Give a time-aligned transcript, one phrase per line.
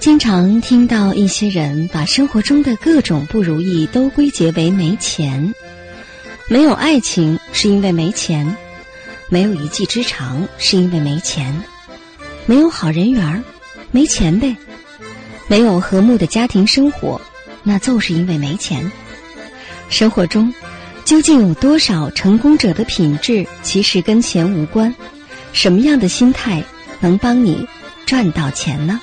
[0.00, 5.54] 经常听到一些人把生活中的各种不如意都归结为没钱，
[6.48, 8.56] 没有爱情是因为没钱，
[9.28, 11.62] 没有一技之长是因为没钱，
[12.46, 13.40] 没有好人缘儿，
[13.92, 14.56] 没钱呗，
[15.46, 17.20] 没有和睦的家庭生活，
[17.62, 18.90] 那就是因为没钱。
[19.88, 20.52] 生活中
[21.04, 24.92] 究竟有多少成功者的品质其实跟钱无关？
[25.52, 26.64] 什么样的心态
[27.00, 27.68] 能帮你
[28.06, 28.98] 赚到钱呢？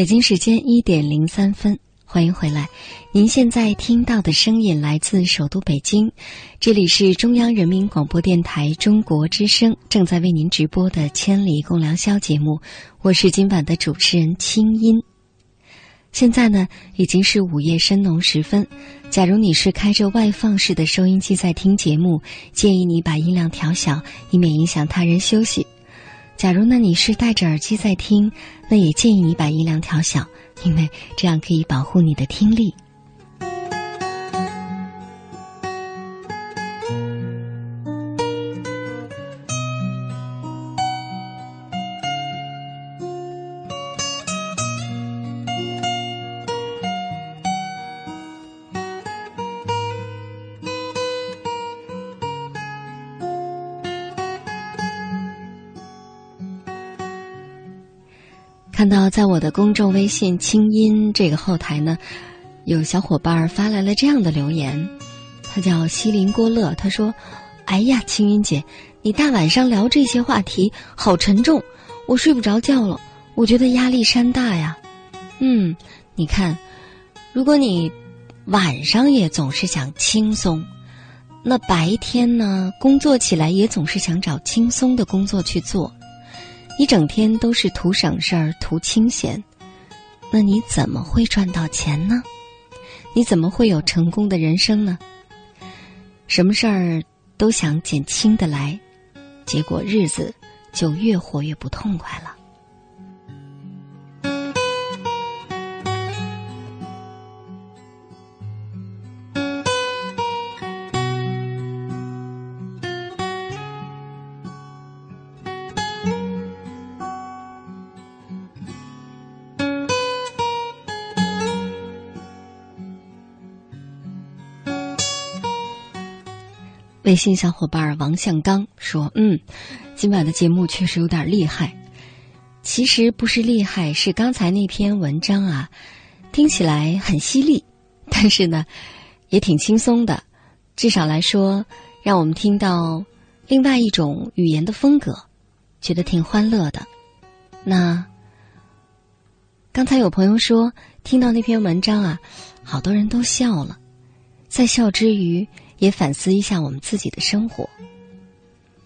[0.00, 2.70] 北京时间一点零三分，欢迎回来。
[3.12, 6.10] 您现在听到的声音来自首都北京，
[6.58, 12.62] 这里是中央人民广播电台中国之声正在为您直播的《千里共良宵》节目，
[13.02, 15.02] 我是今晚的主持人清音。
[16.12, 16.66] 现在呢，
[16.96, 18.66] 已经是午夜深浓时分。
[19.10, 22.22] 假如你是开着外放式的收音机在听节目，
[22.54, 24.00] 建议你把音量调小，
[24.30, 25.66] 以免影响他人休息。
[26.40, 28.32] 假如呢你是戴着耳机在听，
[28.70, 30.26] 那也建议你把音量调小，
[30.64, 32.74] 因为这样可以保护你的听力。
[58.80, 61.98] 看到在我的公众微信“清音”这个后台呢，
[62.64, 64.88] 有小伙伴发来了这样的留言，
[65.42, 67.12] 他叫西林郭乐，他说
[67.66, 68.64] ：“哎呀，青音姐，
[69.02, 71.62] 你大晚上聊这些话题，好沉重，
[72.08, 72.98] 我睡不着觉了，
[73.34, 74.78] 我觉得压力山大呀。”
[75.40, 75.76] 嗯，
[76.14, 76.56] 你看，
[77.34, 77.92] 如果你
[78.46, 80.64] 晚上也总是想轻松，
[81.44, 85.92] 那白天呢，工作起来也总是想找轻松的工作去做。
[86.80, 89.44] 你整天都是图省事儿、图清闲，
[90.32, 92.22] 那你怎么会赚到钱呢？
[93.14, 94.98] 你怎么会有成功的人生呢？
[96.26, 97.02] 什么事儿
[97.36, 98.80] 都想减轻的来，
[99.44, 100.34] 结果日子
[100.72, 102.34] 就越活越不痛快了。
[127.10, 129.40] 微信小伙伴王向刚说：“嗯，
[129.96, 131.76] 今晚的节目确实有点厉害。
[132.62, 135.68] 其实不是厉害，是刚才那篇文章啊，
[136.30, 137.64] 听起来很犀利，
[138.08, 138.64] 但是呢，
[139.28, 140.22] 也挺轻松的。
[140.76, 141.66] 至少来说，
[142.04, 143.04] 让我们听到
[143.48, 145.12] 另外一种语言的风格，
[145.80, 146.86] 觉得挺欢乐的。
[147.64, 148.06] 那
[149.72, 150.72] 刚才有朋友说，
[151.02, 152.20] 听到那篇文章啊，
[152.62, 153.80] 好多人都笑了，
[154.48, 155.44] 在笑之余。”
[155.80, 157.68] 也反思一下我们自己的生活。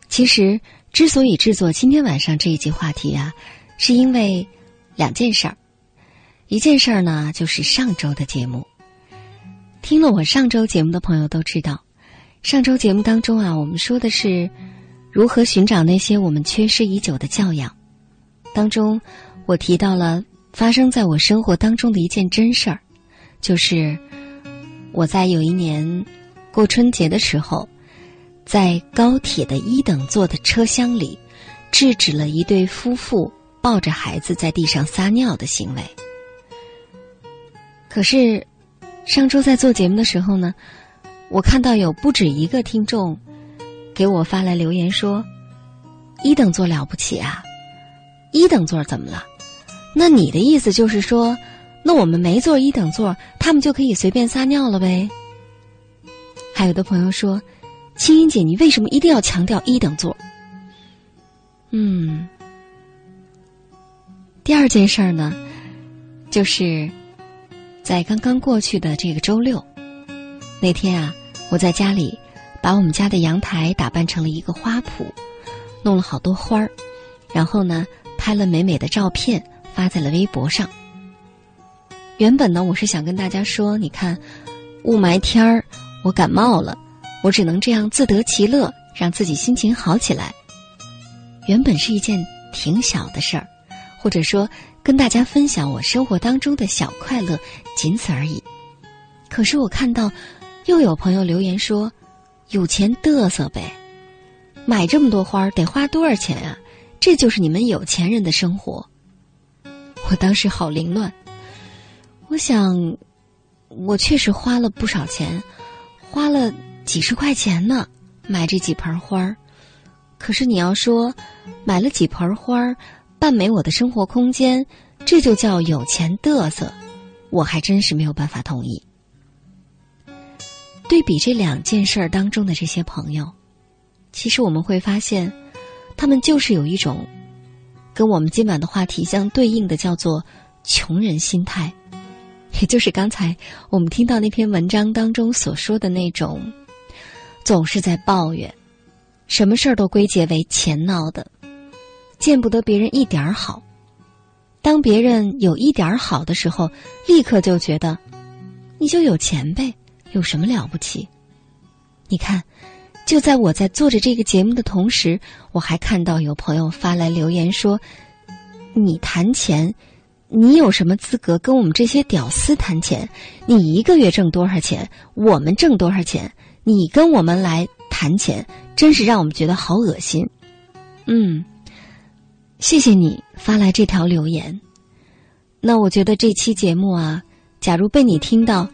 [0.09, 0.59] 其实，
[0.93, 3.35] 之所以制作今天晚上这一集话题啊，
[3.77, 4.49] 是因为
[4.97, 5.57] 两件事儿。
[6.47, 8.67] 一件事儿呢，就是上周的节目。
[9.83, 11.83] 听了我上周节目的朋友都知道，
[12.43, 14.49] 上周节目当中啊，我们说的是
[15.11, 17.75] 如何寻找那些我们缺失已久的教养。
[18.55, 19.01] 当中，
[19.47, 22.79] 我提到了发生在我生活当中的一件真事儿，
[23.41, 23.99] 就是
[24.93, 26.07] 我在有一年
[26.55, 27.69] 过春节的时候，
[28.47, 31.19] 在高铁的一等座的车厢里，
[31.73, 35.83] 制止了一对夫妇抱着孩子在地上撒尿的行为。
[37.89, 38.47] 可是，
[39.05, 40.55] 上周在做节目的时候呢，
[41.29, 43.19] 我看到有不止一个听众
[43.93, 45.25] 给我发来留言说
[46.23, 47.43] ：“一等座了不起啊，
[48.31, 49.25] 一等座怎么了？
[49.93, 51.37] 那你的意思就是说，
[51.83, 55.09] 那我们没坐一等座，他们就可以随便撒尿了呗？”
[56.55, 57.43] 还有的朋友说
[57.97, 60.17] ：“青音姐，你为什么一定要强调一等座？”
[61.71, 62.27] 嗯，
[64.43, 65.35] 第二件事儿呢，
[66.31, 66.89] 就是。
[67.83, 69.63] 在刚刚过去的这个周六，
[70.59, 71.15] 那天啊，
[71.51, 72.19] 我在家里
[72.63, 75.05] 把我们家的阳台打扮成了一个花圃，
[75.83, 76.71] 弄了好多花儿，
[77.31, 77.85] 然后呢，
[78.17, 80.67] 拍了美美的照片发在了微博上。
[82.17, 84.19] 原本呢，我是想跟大家说，你看，
[84.85, 85.63] 雾霾天儿，
[86.05, 86.79] 我感冒了，
[87.25, 90.33] 我只能这样自得其乐，让自己心情好起来。
[91.49, 93.49] 原本是一件挺小的事儿，
[93.99, 94.49] 或者说。
[94.85, 97.39] 跟大家分享我生活当中的小快乐，
[97.75, 98.45] 仅此而已。
[99.31, 100.13] 可是我看到，
[100.67, 101.91] 又有朋友留言说
[102.53, 103.73] ：“有钱嘚瑟呗，
[104.67, 106.59] 买这么多花得花多少钱啊？
[107.01, 108.87] 这就是你们有钱人的生活。”
[110.11, 111.11] 我当时好凌乱。
[112.29, 112.99] 我想，
[113.69, 115.43] 我确实花了不少钱，
[116.15, 117.89] 花了几十块钱呢，
[118.29, 119.37] 买这几盆花儿。
[120.17, 121.13] 可是你要说，
[121.65, 122.77] 买了几盆花儿。
[123.19, 124.65] 赞美我的生活空间，
[125.07, 126.71] 这就叫有钱嘚瑟，
[127.31, 128.81] 我还真是没有办法同意。
[130.89, 133.33] 对比这两件事儿当中的这些朋友，
[134.13, 135.33] 其实我们会发现，
[135.97, 137.05] 他们就是有一种
[137.95, 140.23] 跟我们今晚的话题相对应的，叫做
[140.63, 141.73] 穷人心态，
[142.61, 143.37] 也就是刚才
[143.69, 146.41] 我们听到那篇文章当中所说的那种，
[147.45, 148.53] 总是在抱怨，
[149.27, 151.27] 什么事儿都归结为钱闹的。
[152.19, 153.63] 见不得别人一点儿好，
[154.63, 156.71] 当别人有一点儿好的时候，
[157.07, 157.99] 立刻就觉得
[158.79, 159.75] 你就有钱呗，
[160.13, 161.07] 有什么了不起？
[162.09, 162.43] 你看，
[163.05, 165.21] 就在我在做着这个节目的同时，
[165.53, 167.79] 我还看到有朋友发来留言说
[168.73, 169.75] ：“你谈钱，
[170.37, 173.09] 你有什么资格跟我们这些屌丝谈钱？
[173.47, 174.91] 你一个月挣多少钱？
[175.15, 176.33] 我们挣多少钱？
[176.65, 178.45] 你跟我们来谈钱，
[178.75, 180.29] 真是让我们觉得好恶心。”
[181.07, 181.45] 嗯。
[182.61, 184.61] 谢谢你发来这条留言，
[185.61, 187.23] 那我觉得这期节目啊，
[187.61, 188.67] 假如被你听到，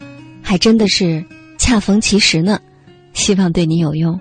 [0.43, 1.25] 还真的是
[1.59, 2.61] 恰逢其时呢，
[3.15, 4.21] 希望对你有用。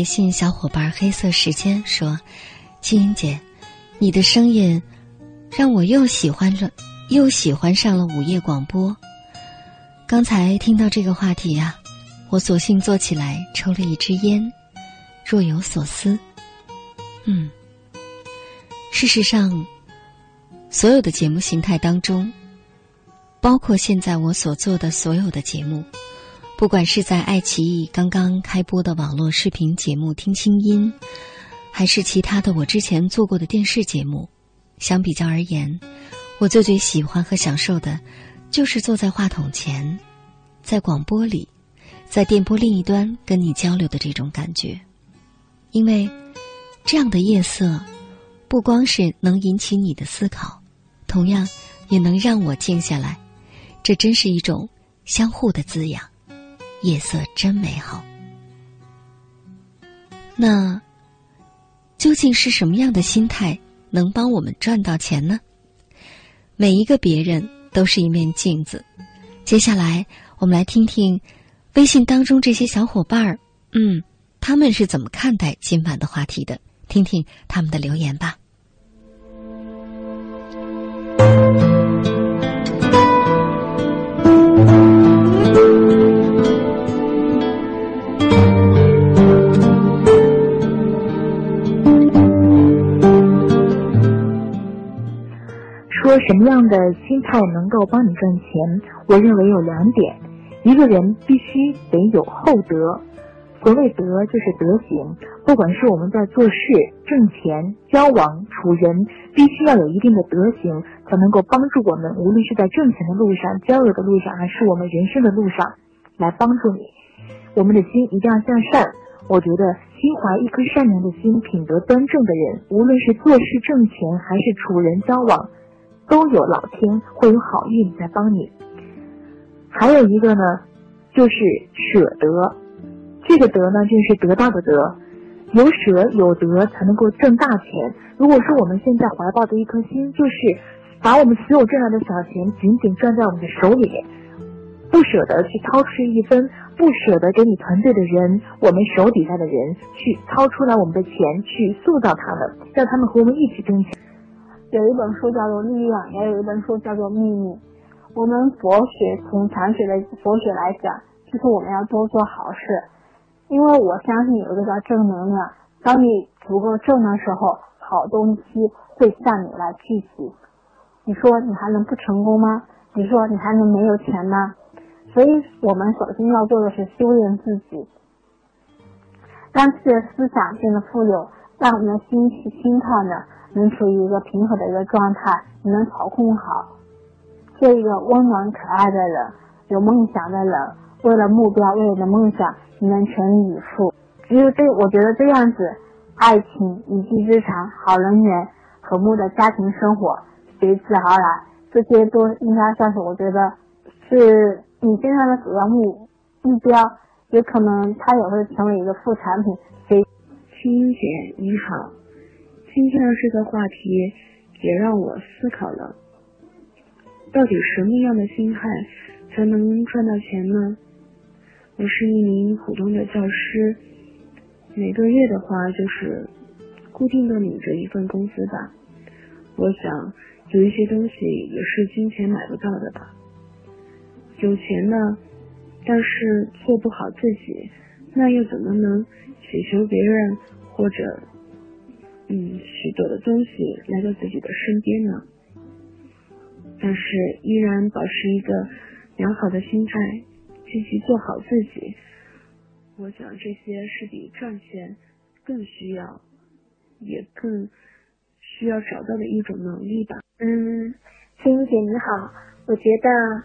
[0.00, 2.18] 微信小伙伴黑色时间说
[2.80, 3.38] ：“青音姐，
[3.98, 4.82] 你的声音
[5.50, 6.70] 让我又喜欢了，
[7.10, 8.96] 又喜欢上了午夜广播。
[10.06, 11.76] 刚才听到这个话题呀，
[12.30, 14.50] 我索性坐起来抽了一支烟，
[15.22, 16.18] 若有所思。
[17.26, 17.50] 嗯，
[18.90, 19.66] 事实上，
[20.70, 22.32] 所有的节目形态当中，
[23.38, 25.84] 包括现在我所做的所有的节目。”
[26.60, 30.92] 不管是在爱奇艺刚刚开播的网络视频节目《听清音》，
[31.72, 34.28] 还是其他的我之前做过的电视节目，
[34.76, 35.80] 相比较而言，
[36.38, 37.98] 我最最喜欢和享受的，
[38.50, 39.98] 就是坐在话筒前，
[40.62, 41.48] 在广播里，
[42.06, 44.78] 在电波另一端跟你交流的这种感觉。
[45.70, 46.06] 因为
[46.84, 47.80] 这样的夜色，
[48.48, 50.60] 不光是能引起你的思考，
[51.06, 51.48] 同样
[51.88, 53.18] 也能让我静下来。
[53.82, 54.68] 这真是一种
[55.06, 56.09] 相互的滋养。
[56.82, 58.04] 夜色真美好。
[60.36, 60.80] 那
[61.98, 63.58] 究竟是什么样的心态
[63.90, 65.38] 能帮我们赚到钱呢？
[66.56, 68.84] 每一个别人都是一面镜子，
[69.44, 70.06] 接下来，
[70.38, 71.20] 我们来听听
[71.74, 73.38] 微信当中这些小伙伴儿，
[73.72, 74.02] 嗯，
[74.40, 76.58] 他们是怎么看待今晚的话题的？
[76.88, 78.36] 听听他们的留言吧。
[96.10, 96.76] 说什么样的
[97.06, 98.82] 心态能够帮你赚钱？
[99.06, 100.16] 我认为有两点，
[100.64, 102.98] 一个人必须得有厚德。
[103.62, 105.06] 所谓德，就是德行。
[105.46, 106.50] 不管是我们在做事、
[107.06, 112.10] 挣钱、交往、处人，必须要有一定的德行，才能够帮助我们。
[112.18, 115.62] 无论是在挣钱的路上、交友的路上，还是我们人生的路上，
[116.18, 116.90] 来帮助你。
[117.54, 118.82] 我们的心一定要向善。
[119.28, 119.62] 我觉得，
[119.94, 125.38] 心怀一颗善良的心、品德端正的人，无论是做事、挣钱，还是处人交往，
[126.10, 128.50] 都有老天会有好运在帮你。
[129.70, 130.42] 还有一个呢，
[131.14, 131.36] 就是
[131.72, 132.56] 舍得。
[133.28, 134.96] 这个德呢，就是得到的德，
[135.52, 137.94] 有舍有得才能够挣大钱。
[138.18, 140.30] 如果说我们现在怀抱的一颗心，就是
[141.00, 144.04] 把我们所有挣来的小钱紧紧攥在我们的手里，
[144.90, 149.54] 不舍得去掏出一分，不舍得给你团队的人，我们手底下的人
[149.94, 151.12] 去掏出来我们的钱
[151.44, 153.92] 去塑造他们，让他们和我们一起挣钱。
[154.70, 157.48] 有一本书叫做《力量》，也有一本书叫做《秘密》。
[158.14, 160.94] 我们佛学从禅学的佛学来讲，
[161.26, 162.58] 就是我们要多做好事。
[163.48, 165.50] 因为我相信有一个叫正能量，
[165.82, 170.30] 当你足够正的时候，好东西会向你来聚集。
[171.04, 172.62] 你说你还能不成功吗？
[172.94, 174.54] 你说你还能没有钱吗？
[175.12, 175.26] 所以
[175.62, 177.88] 我们首先要做的是修炼自己，
[179.52, 181.26] 让自己的思想变得富有，
[181.58, 186.66] 让我们的心气心态呢能处于一个平和的一个状态，你能操控好，
[187.58, 189.26] 做一个温暖可爱的人，
[189.68, 190.54] 有梦想的人，
[191.02, 192.54] 为了目标，为了梦想。
[192.82, 193.92] 你能全力以赴，
[194.22, 195.70] 只有这，我觉得这样子，
[196.16, 198.48] 爱情、一技之长、好人缘、
[198.80, 200.18] 和睦的家庭生活
[200.58, 203.52] 随之而来，这些都应该算是我觉得
[204.08, 206.08] 是你现在的主要目
[206.40, 206.78] 目标，
[207.28, 209.54] 有可能它也会成为一个副产品。
[209.86, 210.02] 谁？
[210.62, 211.90] 青音姐你好，
[212.80, 213.90] 今天的这个话题
[214.62, 215.94] 也让我思考了，
[217.30, 218.60] 到底什么样的心态
[219.28, 220.78] 才能赚到钱呢？
[221.76, 223.76] 我是一名普通的教师，
[224.74, 226.26] 每个月的话就是
[226.90, 228.72] 固定的领着一份工资吧。
[229.56, 230.14] 我想
[230.54, 233.14] 有一些东西也是金钱买不到的吧。
[234.38, 235.18] 有钱呢，
[235.84, 237.70] 但是做不好自己，
[238.14, 239.04] 那又怎么能
[239.42, 240.34] 祈求别人
[240.70, 241.20] 或者
[242.30, 243.50] 嗯许多的东西
[243.88, 245.22] 来到自己的身边呢？
[246.80, 247.00] 但是
[247.42, 248.52] 依然保持一个
[249.18, 249.92] 良好的心态。
[250.72, 251.96] 积极做好自己，
[252.96, 254.96] 我想这些是比赚钱
[255.44, 256.20] 更需要，
[257.00, 257.68] 也更
[258.38, 260.20] 需要找到的一种能力吧。
[260.38, 260.94] 嗯，
[261.42, 262.32] 青姐你好，
[262.68, 263.42] 我觉得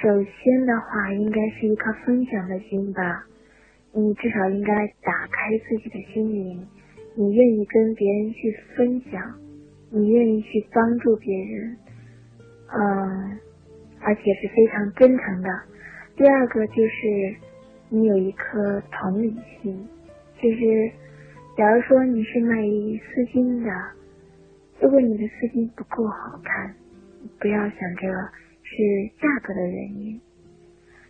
[0.00, 3.26] 首先的话应该是一颗分享的心吧，
[3.92, 6.66] 你至少应该打开自己的心灵，
[7.16, 9.38] 你愿意跟别人去分享，
[9.90, 11.76] 你愿意去帮助别人，
[12.72, 13.38] 嗯，
[14.00, 15.48] 而且是非常真诚的。
[16.16, 17.36] 第二个就是
[17.88, 19.86] 你有一颗同理心，
[20.42, 20.90] 就是
[21.56, 23.70] 假如说你是卖丝巾的，
[24.80, 26.74] 如果你的丝巾不够好看，
[27.38, 28.08] 不要想着
[28.62, 28.82] 是
[29.20, 30.20] 价格的原因，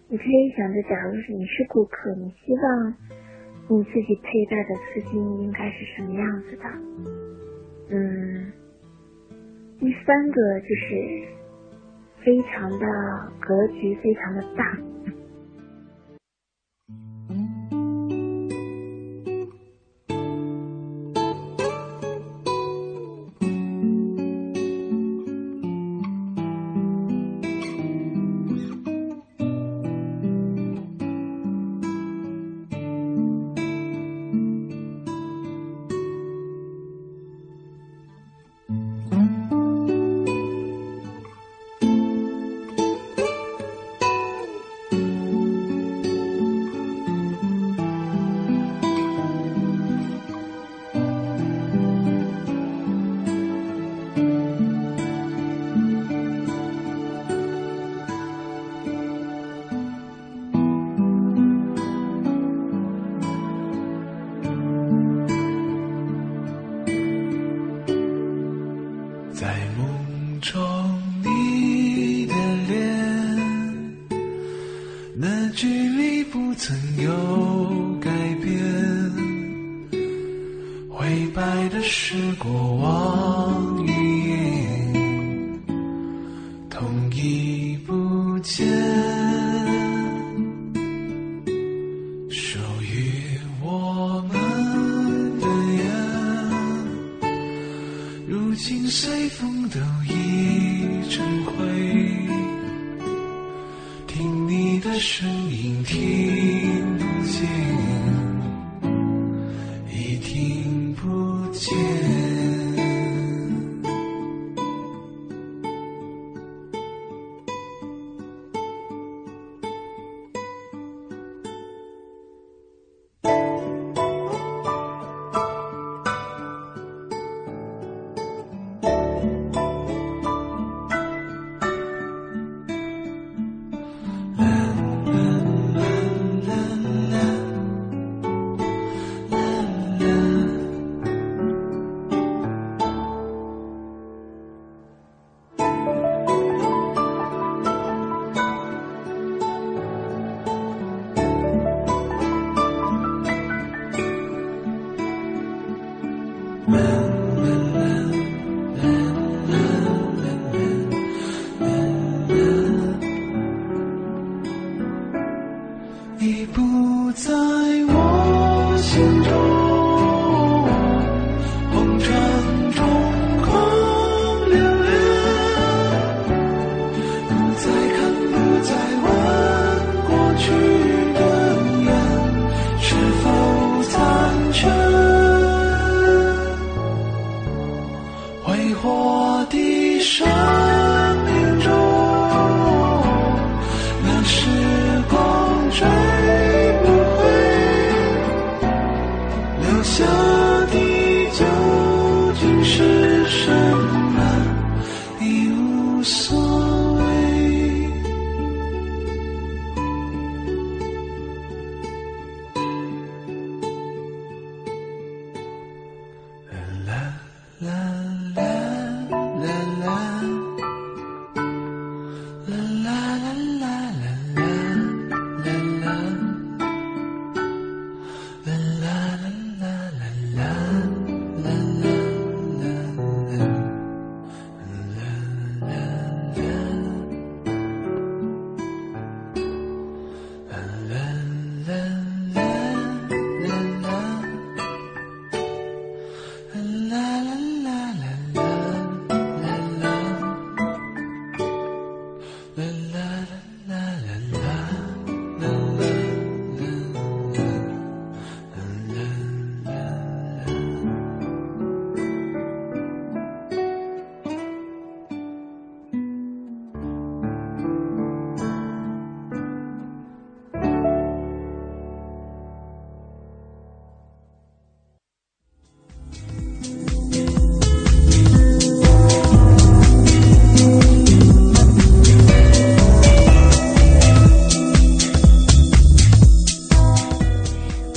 [0.09, 2.95] 你可以想着，假如是你是顾客，你希望
[3.68, 6.64] 你自己佩戴的丝巾应该是什么样子的？
[7.90, 8.52] 嗯，
[9.80, 11.25] 第三个就是
[12.23, 12.87] 非常的
[13.40, 14.78] 格局非常的大。
[166.18, 169.63] 你不在我心中，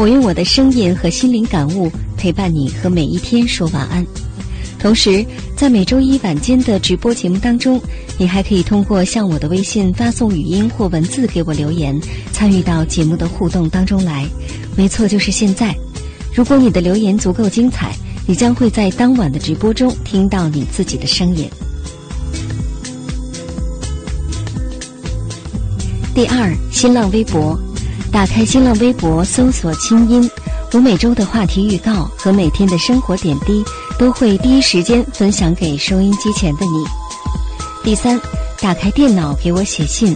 [0.00, 4.02] 我用我的声音和心灵感悟陪伴你和每一天说晚安。
[4.78, 5.22] 同时，
[5.54, 7.78] 在每周一晚间的直播节目当中，
[8.16, 12.00] 你还可以通过向我的微信发送语音或文字给我留言，
[12.32, 14.26] 参与到节目的互动当中来。
[14.74, 15.76] 没错，就是现在。
[16.32, 17.94] 如果你的留言足够精彩，
[18.26, 21.46] 你将会在当晚的直播中听到你自己的声音。
[26.14, 27.60] 第二，新浪微博。
[28.12, 30.28] 打开新浪微博，搜索“清音”，
[30.72, 33.64] 我每周的话题预告和每天的生活点滴
[33.98, 36.84] 都会第一时间分享给收音机前的你。
[37.84, 38.20] 第三，
[38.60, 40.14] 打开电脑给我写信，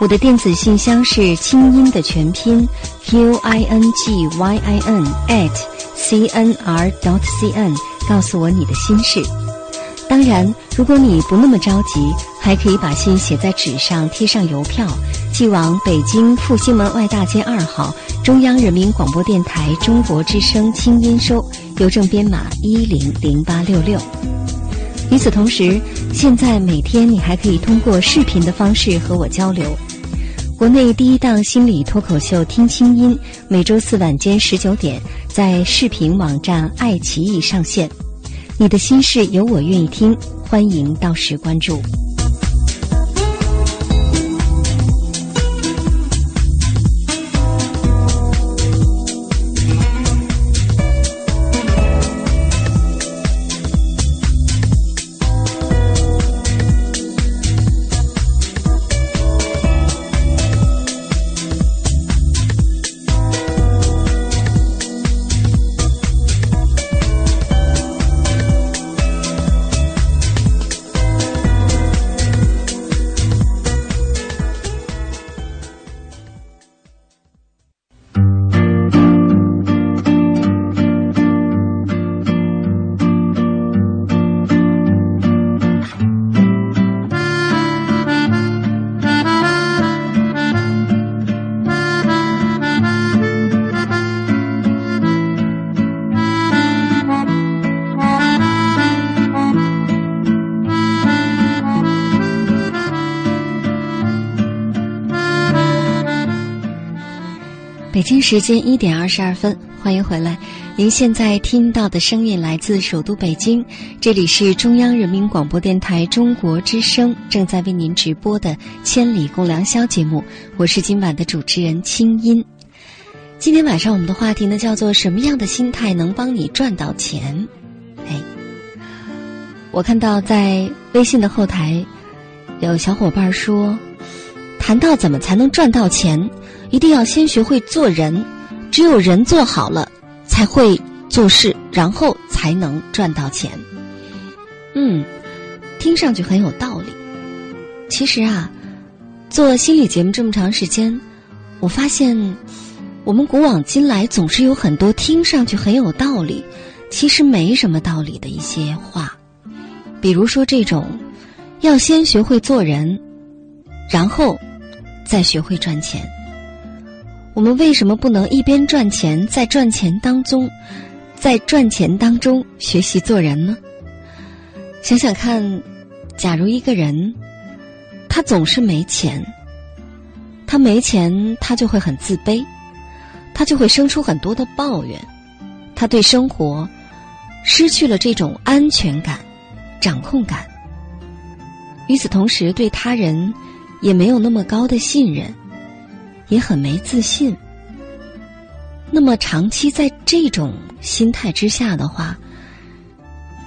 [0.00, 2.66] 我的电子信箱是清音的全拼
[3.04, 5.52] q i n g y i n at
[5.94, 7.74] c n r dot c n，
[8.08, 9.22] 告诉我你的心事。
[10.08, 12.00] 当然，如果你不那么着急，
[12.40, 14.86] 还可以把信写在纸上，贴上邮票，
[15.34, 17.92] 寄往北京复兴门外大街二号
[18.22, 21.44] 中央人民广播电台中国之声清音收，
[21.78, 24.00] 邮政编码一零零八六六。
[25.10, 25.80] 与此同时，
[26.12, 29.76] 现在每天你还可以通过视频的方式和我交流。
[30.56, 33.12] 国内第一档心理脱口秀《听清音》，
[33.48, 37.90] 每周四晚间十九点在视频网站爱奇艺上线。
[38.56, 40.16] 你的心事有我愿意听，
[40.48, 41.82] 欢迎到时关注。
[108.26, 110.38] 时间一点二十二分，欢迎回来。
[110.76, 113.62] 您现在听到的声音来自首都北京，
[114.00, 118.48] 这里是中央人民广播电台中国之声正在为您直播的
[118.82, 120.24] 《千里共良宵》节目，
[120.56, 122.42] 我是今晚的主持人清音。
[123.38, 127.46] 今天晚上我们的话题呢叫做“什么样的心态能帮你赚到钱”。
[128.08, 128.18] 哎，
[129.70, 131.84] 我看到在微信的后台
[132.60, 133.78] 有小伙伴说，
[134.58, 136.30] 谈到怎么才能赚到钱。
[136.74, 138.24] 一定要先学会做人，
[138.72, 139.88] 只有人做好了，
[140.26, 140.76] 才会
[141.08, 143.52] 做事，然后才能赚到钱。
[144.74, 145.04] 嗯，
[145.78, 146.86] 听上去很有道理。
[147.88, 148.50] 其实啊，
[149.30, 151.00] 做心理节目这么长时间，
[151.60, 152.36] 我发现
[153.04, 156.44] 我们古往今来总是有很多听上去很有道理，
[156.90, 159.16] 其实没什么道理的一些话。
[160.00, 160.84] 比如说这种，
[161.60, 163.00] 要先学会做人，
[163.88, 164.36] 然后
[165.06, 166.04] 再学会赚钱。
[167.34, 170.48] 我们为什么不能一边赚钱，在赚钱当中，
[171.16, 173.56] 在赚钱当中学习做人呢？
[174.82, 175.62] 想想看，
[176.16, 177.12] 假如一个人
[178.08, 179.24] 他总是没钱，
[180.46, 182.44] 他没钱，他就会很自卑，
[183.34, 184.96] 他就会生出很多的抱怨，
[185.74, 186.68] 他对生活
[187.44, 189.18] 失去了这种安全感、
[189.80, 190.46] 掌控感。
[191.88, 193.34] 与此同时，对他人
[193.82, 195.34] 也没有那么高的信任。
[196.28, 197.36] 也很没自信。
[198.90, 202.16] 那么长期在这种心态之下的话，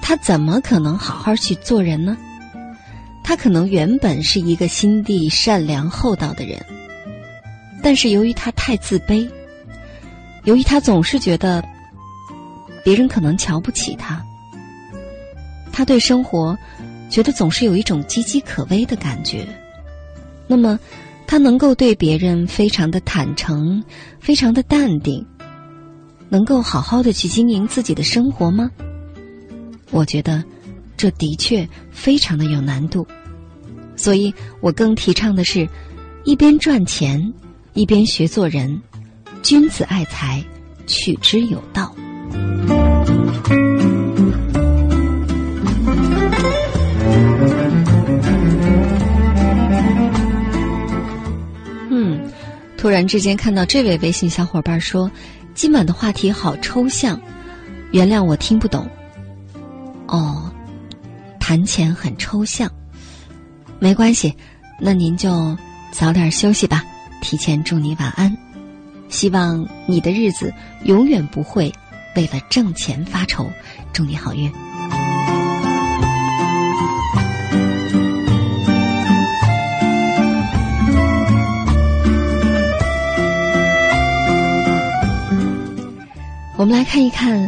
[0.02, 2.18] 他怎么可能好好去做人呢？
[3.24, 6.64] 他可能原本是一个心地善良厚道的人，
[7.82, 9.30] 但是由于他太自卑，
[10.44, 11.64] 由于他总是觉得
[12.84, 14.22] 别人可能瞧不起他，
[15.72, 16.58] 他对生活
[17.10, 19.48] 觉得总是有一种岌岌可危的感觉，
[20.48, 20.78] 那么。
[21.28, 23.84] 他能够对别人非常的坦诚，
[24.20, 25.24] 非常的淡定，
[26.30, 28.72] 能够好好的去经营自己的生活吗？
[29.92, 30.44] 我觉得
[30.96, 33.06] 这的确非常的有难度，
[33.96, 35.68] 所以我更提倡的是，
[36.24, 37.34] 一边赚钱，
[37.74, 38.82] 一边学做人。
[39.44, 40.44] 君子爱财，
[40.88, 41.96] 取之有道。
[52.78, 55.12] 突然之间看到这位微信小伙伴说
[55.56, 57.20] ：“今晚的话题好抽象，
[57.92, 58.88] 原谅我听不懂。”
[60.08, 60.52] 哦，
[61.40, 62.72] 谈钱很抽象，
[63.80, 64.34] 没关系，
[64.80, 65.58] 那您就
[65.92, 66.84] 早点休息吧。
[67.20, 68.38] 提前祝你晚安，
[69.10, 71.74] 希望你的日子永远不会
[72.16, 73.50] 为了挣钱发愁。
[73.92, 74.54] 祝你好运。
[86.58, 87.48] 我们来看一看，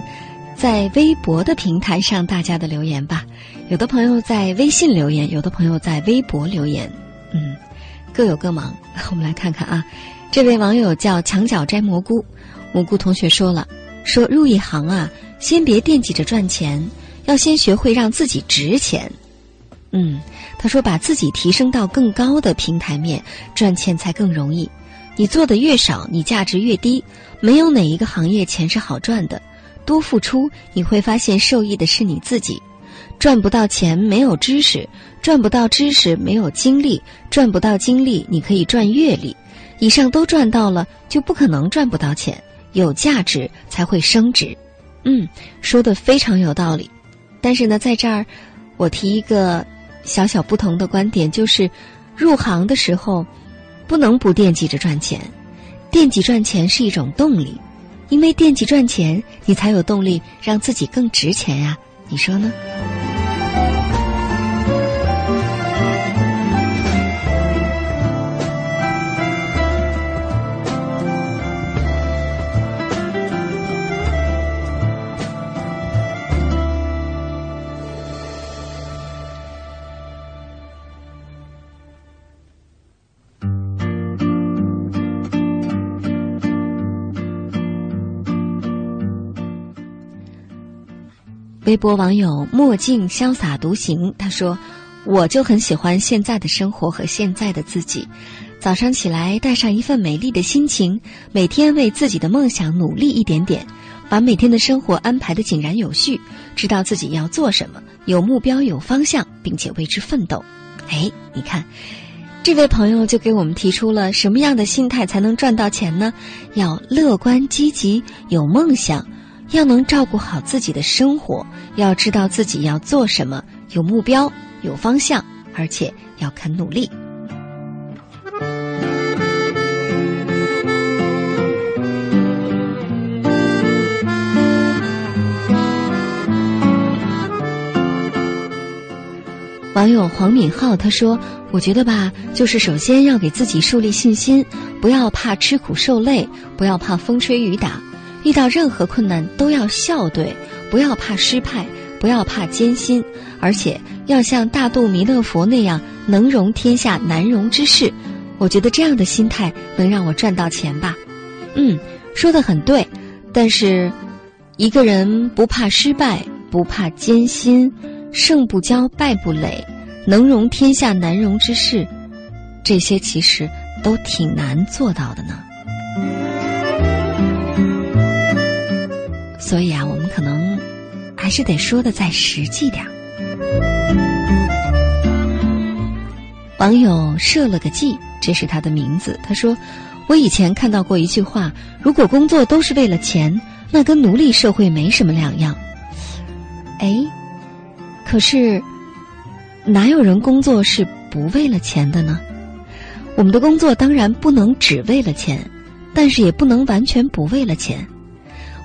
[0.56, 3.26] 在微博的平台上大家的留言吧。
[3.68, 6.88] 有的朋友在微信留言，有的朋友在微博留言，
[7.32, 7.56] 嗯，
[8.14, 8.72] 各有各忙。
[9.10, 9.84] 我们来看看啊，
[10.30, 12.24] 这位网友叫墙角摘蘑菇，
[12.72, 13.68] 蘑菇同学说了，
[14.04, 16.88] 说入一行啊，先别惦记着赚钱，
[17.26, 19.12] 要先学会让自己值钱。
[19.90, 20.22] 嗯，
[20.60, 23.24] 他说把自己提升到更高的平台面，
[23.56, 24.70] 赚钱才更容易。
[25.20, 27.04] 你做的越少，你价值越低。
[27.42, 29.42] 没有哪一个行业钱是好赚的，
[29.86, 32.58] 多付出你会发现受益的是你自己。
[33.20, 34.88] 赚不到钱，没有知识；
[35.22, 36.98] 赚不到知识，没有经历；
[37.30, 39.36] 赚不到经历，你可以赚阅历。
[39.80, 42.42] 以上都赚到了，就不可能赚不到钱。
[42.72, 44.58] 有价值才会升值。
[45.04, 45.28] 嗯，
[45.60, 46.90] 说的非常有道理。
[47.42, 48.26] 但是呢，在这儿，
[48.78, 49.68] 我提一个
[50.06, 51.70] 小小不同的观点，就是
[52.16, 53.26] 入行的时候
[53.90, 55.20] 不能不惦记着赚钱。
[55.90, 57.60] 惦记赚钱是一种动力，
[58.10, 61.76] 因为惦记赚钱，你才有动力让自己更值钱呀。
[62.08, 62.52] 你说呢？
[91.70, 94.58] 微博网友墨镜潇洒独行，他说
[95.06, 98.08] ：“我就很喜欢现在的生活和现在的自己。
[98.60, 101.00] 早上起来，带上一份美丽的心情，
[101.32, 103.68] 每天为自己的梦想努力一点点，
[104.10, 106.20] 把每天的生活安排的井然有序，
[106.56, 110.44] 知道自己要做什么，有目标、有方向，并且为之奋斗。”
[110.90, 111.64] 哎，你看，
[112.42, 116.12] 这位朋友就给我们提出了什么样的心态才能赚到钱呢？
[116.56, 119.06] 要乐观积极，有梦想。
[119.52, 124.32] 要能照顾好自己的生活，要知道自己要做什么，有目标、
[124.62, 125.24] 有方向，
[125.56, 126.90] 而且要肯努力。
[139.76, 141.18] 网友黄敏浩他说
[141.52, 144.46] ：“我觉得吧，就是首先要给自己树立信心，
[144.82, 147.82] 不要怕吃苦受累，不要怕风吹雨打。”
[148.24, 150.36] 遇到任何困难都要笑对，
[150.70, 151.66] 不要怕失败，
[152.00, 153.04] 不要怕艰辛，
[153.40, 157.92] 而且要像大肚弥勒佛那样能容天下难容之事。
[158.38, 160.96] 我觉得这样的心态能让我赚到钱吧。
[161.56, 161.78] 嗯，
[162.16, 162.88] 说的很对。
[163.32, 163.92] 但是，
[164.58, 167.72] 一个人不怕失败，不怕艰辛，
[168.12, 169.64] 胜不骄，败不馁，
[170.08, 171.88] 能容天下难容之事，
[172.64, 173.48] 这些其实
[173.84, 176.29] 都挺难做到的呢。
[179.50, 180.60] 所以啊，我们可能
[181.18, 182.92] 还是得说的再实际点儿。
[186.60, 189.20] 网友设了个计，这是他的名字。
[189.24, 189.58] 他说
[190.08, 195.56] ：“我以前看到过一句话，如果工作都是为了钱，那跟奴隶社会没什么两样。”
[196.78, 196.96] 哎，
[198.06, 198.62] 可是
[199.66, 202.20] 哪有人工作是不为了钱的呢？
[203.16, 205.44] 我们的工作当然不能只为了钱，
[205.92, 207.84] 但是也不能完全不为了钱。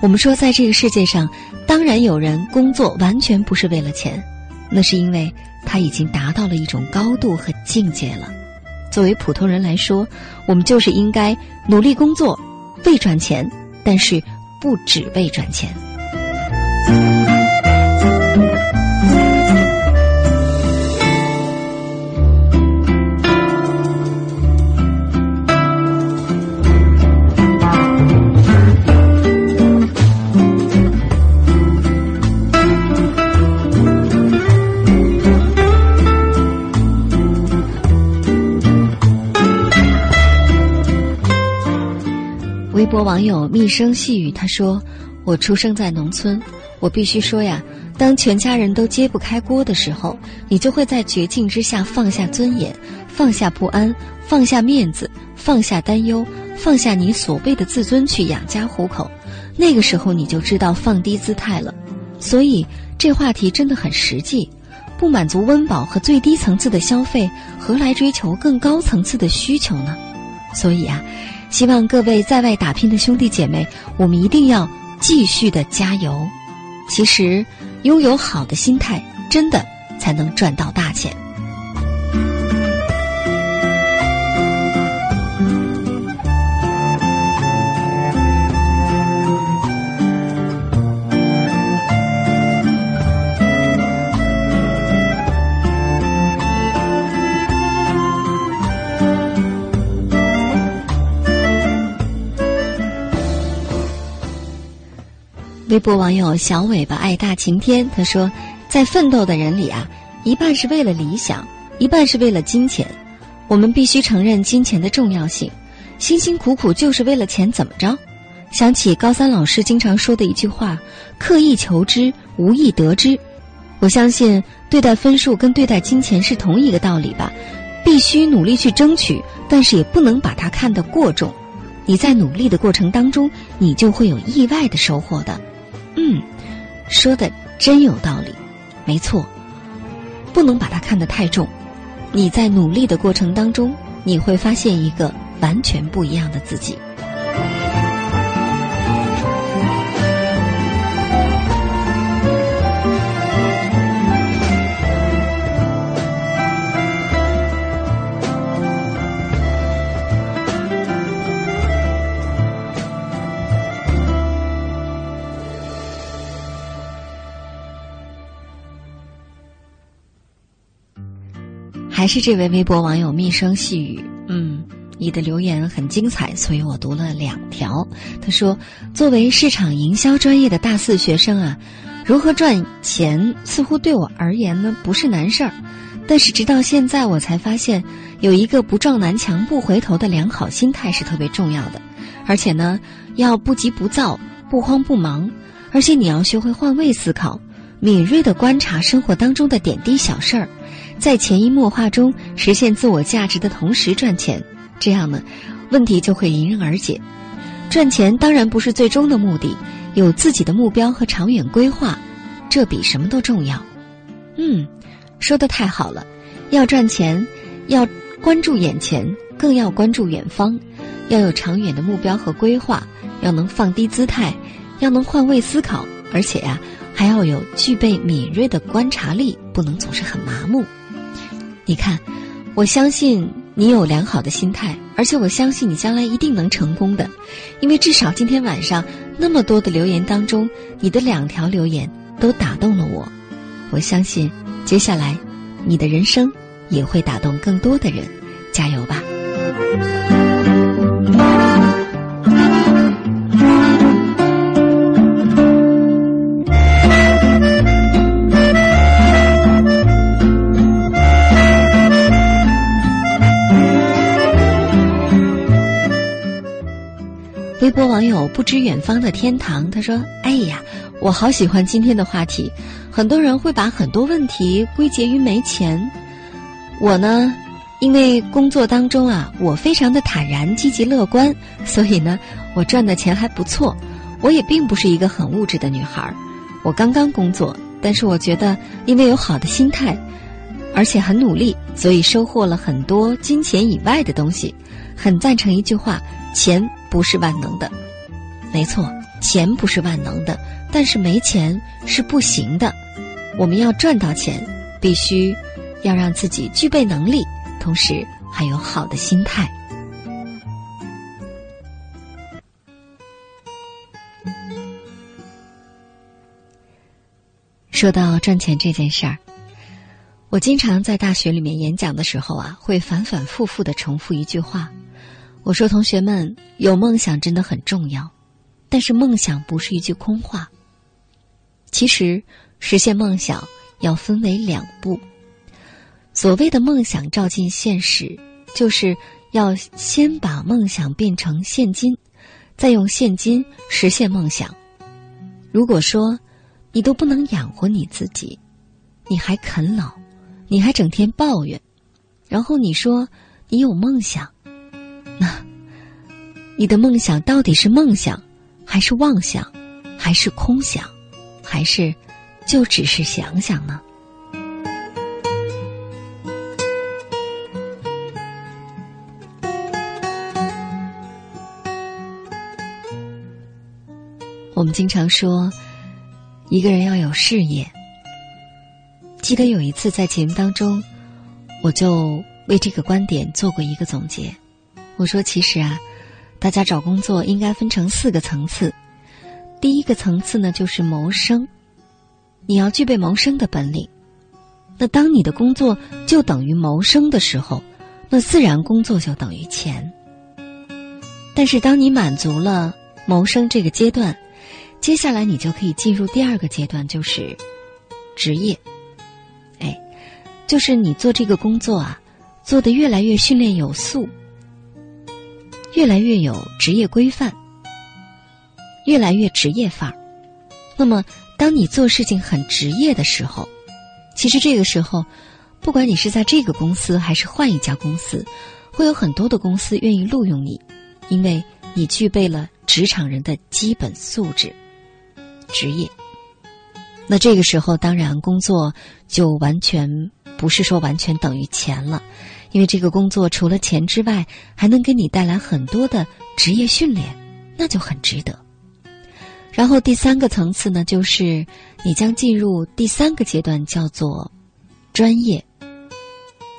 [0.00, 1.28] 我们说，在这个世界上，
[1.66, 4.22] 当然有人工作完全不是为了钱，
[4.70, 5.32] 那是因为
[5.64, 8.30] 他已经达到了一种高度和境界了。
[8.90, 10.06] 作为普通人来说，
[10.46, 12.38] 我们就是应该努力工作，
[12.84, 13.50] 为赚钱，
[13.82, 14.22] 但是
[14.60, 15.74] 不只为赚钱。
[42.94, 44.80] 博网友密声细语他说
[45.26, 46.40] ：“我出生在农村，
[46.78, 47.60] 我必须说呀，
[47.98, 50.16] 当全家人都揭不开锅的时候，
[50.48, 52.72] 你就会在绝境之下放下尊严，
[53.08, 53.92] 放下不安，
[54.24, 59.10] 放下面子，放下担忧，放下你所谓的自尊去养家糊口。
[59.56, 61.74] 那个时候你就知道放低姿态了。
[62.20, 62.64] 所以
[62.96, 64.48] 这话题真的很实际，
[64.96, 67.28] 不满足温饱和最低层次的消费，
[67.58, 69.96] 何来追求更高层次的需求呢？
[70.54, 71.02] 所以啊。”
[71.54, 73.64] 希望各位在外打拼的兄弟姐妹，
[73.96, 76.26] 我们一定要继续的加油。
[76.90, 77.46] 其实，
[77.84, 79.64] 拥有好的心态，真的
[80.00, 81.23] 才能赚到大钱。
[105.74, 108.30] 微博网友小尾巴爱大晴天他说，
[108.68, 109.88] 在奋斗的人里啊，
[110.22, 111.44] 一半是为了理想，
[111.80, 112.86] 一半是为了金钱。
[113.48, 115.50] 我们必须承认金钱的重要性，
[115.98, 117.98] 辛辛苦苦就是为了钱，怎么着？
[118.52, 120.78] 想起高三老师经常说的一句话
[121.18, 123.18] ：“刻意求知，无意得之。”
[123.80, 127.32] 我相信对待分数跟对待金钱是同一个道理吧，
[127.84, 131.34] 必须努力去争取，但是也不能把它看得过重。
[131.84, 135.40] 你在努力的过程当中，你就会有意外的收获的。
[136.88, 138.34] 说的真有道理，
[138.84, 139.26] 没错，
[140.32, 141.48] 不能把它看得太重。
[142.12, 146.78] 你在努力的过程当中，你会发现一个完全不一样的自己。
[172.04, 174.62] 还是这位微博网友密声细语，嗯，
[174.98, 177.88] 你的留言很精彩，所以我读了两条。
[178.20, 178.58] 他说
[178.92, 181.56] ：“作为市场营销专业的大四学生啊，
[182.04, 185.52] 如何赚钱似乎对我而言呢不是难事儿，
[186.06, 187.82] 但是直到现在我才发现，
[188.20, 191.80] 有一个不撞南墙不回头的良好心态是特别重要的，
[192.26, 192.78] 而且呢，
[193.14, 195.30] 要不急不躁，不慌不忙，
[195.72, 197.40] 而且你要学会换位思考，
[197.80, 200.46] 敏锐的观察生活当中的点滴小事儿。”
[200.98, 204.42] 在潜移默化中实现自我价值的同时赚钱，
[204.80, 205.22] 这样呢，
[205.70, 207.00] 问题就会迎刃而解。
[207.70, 209.56] 赚钱当然不是最终的目的，
[209.94, 211.98] 有自己的目标和长远规划，
[212.48, 213.60] 这比什么都重要。
[214.36, 214.66] 嗯，
[215.18, 216.06] 说的太好了。
[216.50, 217.26] 要赚钱，
[217.66, 217.86] 要
[218.20, 220.58] 关注眼前，更要关注远方，
[221.08, 222.86] 要有长远的目标和规划，
[223.22, 224.32] 要能放低姿态，
[224.78, 226.60] 要能换位思考，而且呀，
[226.94, 230.64] 还要有具备敏锐的观察力，不能总是很麻木。
[231.66, 231.98] 你看，
[232.54, 237.08] 我相信你有良好的心态，而且我相信你将来一定能成功的，
[237.60, 238.84] 因为至少今天晚上
[239.16, 240.48] 那么多的留言当中，
[240.80, 243.08] 你的两条留言都打动了我。
[243.70, 244.30] 我相信
[244.64, 245.16] 接下来
[245.64, 246.30] 你的人生
[246.68, 248.04] 也会打动更多的人，
[248.52, 249.02] 加油吧！
[267.64, 270.60] 微博网友不知远方的天堂，他说：“哎呀，
[271.00, 272.52] 我好喜欢今天的话题。
[272.90, 275.80] 很多人会把很多问题归结于没钱，
[276.78, 277.32] 我呢，
[277.80, 282.18] 因为工作当中啊，我非常的坦然、积极、乐观，所以呢，
[282.52, 283.74] 我赚的钱还不错。
[284.20, 286.14] 我也并不是一个很物质的女孩儿，
[286.64, 289.96] 我刚刚工作，但是我觉得因为有好的心态，
[290.74, 294.54] 而且很努力，所以收获了很多金钱以外的东西。
[294.94, 295.98] 很赞成一句话：
[296.34, 296.62] 钱。”
[296.94, 297.68] 不是万能的，
[298.52, 298.88] 没错，
[299.20, 300.38] 钱不是万能的，
[300.70, 302.72] 但是没钱是不行的。
[303.36, 304.40] 我们要赚到钱，
[304.80, 305.34] 必须
[305.82, 307.24] 要让自己具备能力，
[307.58, 309.50] 同时还有好的心态。
[317.72, 319.18] 说到赚钱这件事儿，
[320.28, 324.70] 我经常在大学里面演讲的时候啊，会反反复复的重复一句话。
[325.44, 328.10] 我说：“同学们，有梦想真的很重要，
[328.70, 330.50] 但是梦想不是一句空话。
[331.70, 332.22] 其实，
[332.60, 333.46] 实现梦想
[333.80, 334.98] 要分为两步。
[336.14, 338.18] 所谓的梦想照进现实，
[338.54, 338.96] 就是
[339.32, 341.94] 要先把梦想变成现金，
[342.56, 344.54] 再用现金实现梦想。
[345.52, 346.18] 如果说
[346.72, 348.38] 你都不能养活你自己，
[349.08, 349.92] 你还啃老，
[350.48, 351.60] 你还整天抱怨，
[352.28, 353.06] 然后你说
[353.50, 354.26] 你有梦想。”
[355.18, 355.44] 那，
[356.58, 358.22] 你的梦想到底是梦想，
[358.64, 359.50] 还是妄想，
[359.98, 360.84] 还是空想，
[361.42, 361.94] 还是
[362.46, 363.80] 就只是想想呢？
[374.54, 375.52] 我们经常说，
[376.48, 377.68] 一个人要有事业。
[379.20, 380.82] 记得有一次在节目当中，
[381.62, 384.34] 我就为这个观点做过一个总结。
[384.96, 385.78] 我说：“其实啊，
[386.38, 388.72] 大家找工作应该分成四个层次。
[389.60, 391.48] 第一个层次呢，就是谋生，
[392.46, 393.88] 你要具备谋生的本领。
[394.76, 397.62] 那当你的工作就等于谋生的时候，
[398.08, 399.92] 那自然工作就等于钱。
[401.34, 402.74] 但是当你满足了
[403.06, 404.16] 谋生这个阶段，
[404.80, 407.36] 接下来你就可以进入第二个阶段，就是
[408.16, 408.58] 职业。
[409.58, 409.80] 哎，
[410.46, 412.00] 就是你做这个工作啊，
[412.42, 414.08] 做的越来越训练有素，
[415.74, 417.32] 越来越有职业规范，
[418.86, 419.96] 越来越职业范儿。
[420.76, 421.04] 那么，
[421.36, 423.48] 当你做事情很职业的时候，
[424.16, 425.04] 其实这个时候，
[425.60, 428.24] 不管你是在这个公司还是换一家公司，
[428.72, 430.60] 会有很多的公司愿意录用你，
[431.08, 431.42] 因为
[431.74, 434.54] 你具备了职场人的基本素质、
[435.48, 435.88] 职业。
[437.06, 438.72] 那这个时候，当然工作
[439.08, 439.88] 就完全
[440.38, 442.02] 不是说完全等于钱了，
[442.54, 444.24] 因为这个工作除了钱之外，
[444.54, 447.04] 还能给你带来很多的职业训练，
[447.56, 448.38] 那就很值得。
[449.50, 451.44] 然后第三个层次呢，就是
[451.84, 454.30] 你将进入第三个阶段，叫做
[454.92, 455.44] 专业，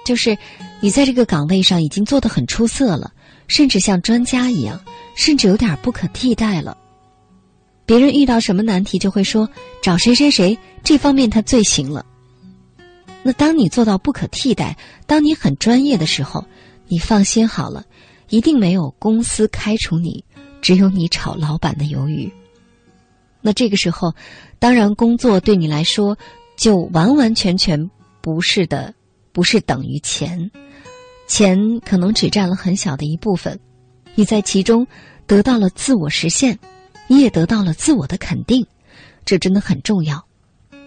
[0.06, 0.38] 就是
[0.82, 3.14] 你在这个岗位上已经做得很出色了，
[3.48, 4.78] 甚至像专家一样，
[5.16, 6.78] 甚至有点不可替代了。
[7.86, 9.50] 别人遇到什么难题，就会说
[9.82, 12.06] 找谁谁谁，这方面他最行了。
[13.28, 16.46] 那当你做到不可替代，当你很专业的时候，
[16.88, 17.84] 你放心好了，
[18.30, 20.24] 一定没有公司开除你，
[20.62, 22.32] 只有你炒老板的鱿鱼。
[23.42, 24.14] 那这个时候，
[24.60, 26.20] 当然工作对你来说
[26.56, 27.90] 就完完全全
[28.22, 28.94] 不是的，
[29.32, 30.52] 不是等于钱，
[31.28, 33.60] 钱可能只占了很小的一部分，
[34.14, 34.86] 你在其中
[35.26, 36.60] 得到了自我实现，
[37.08, 38.68] 你也得到了自我的肯定，
[39.26, 40.24] 这真的很重要。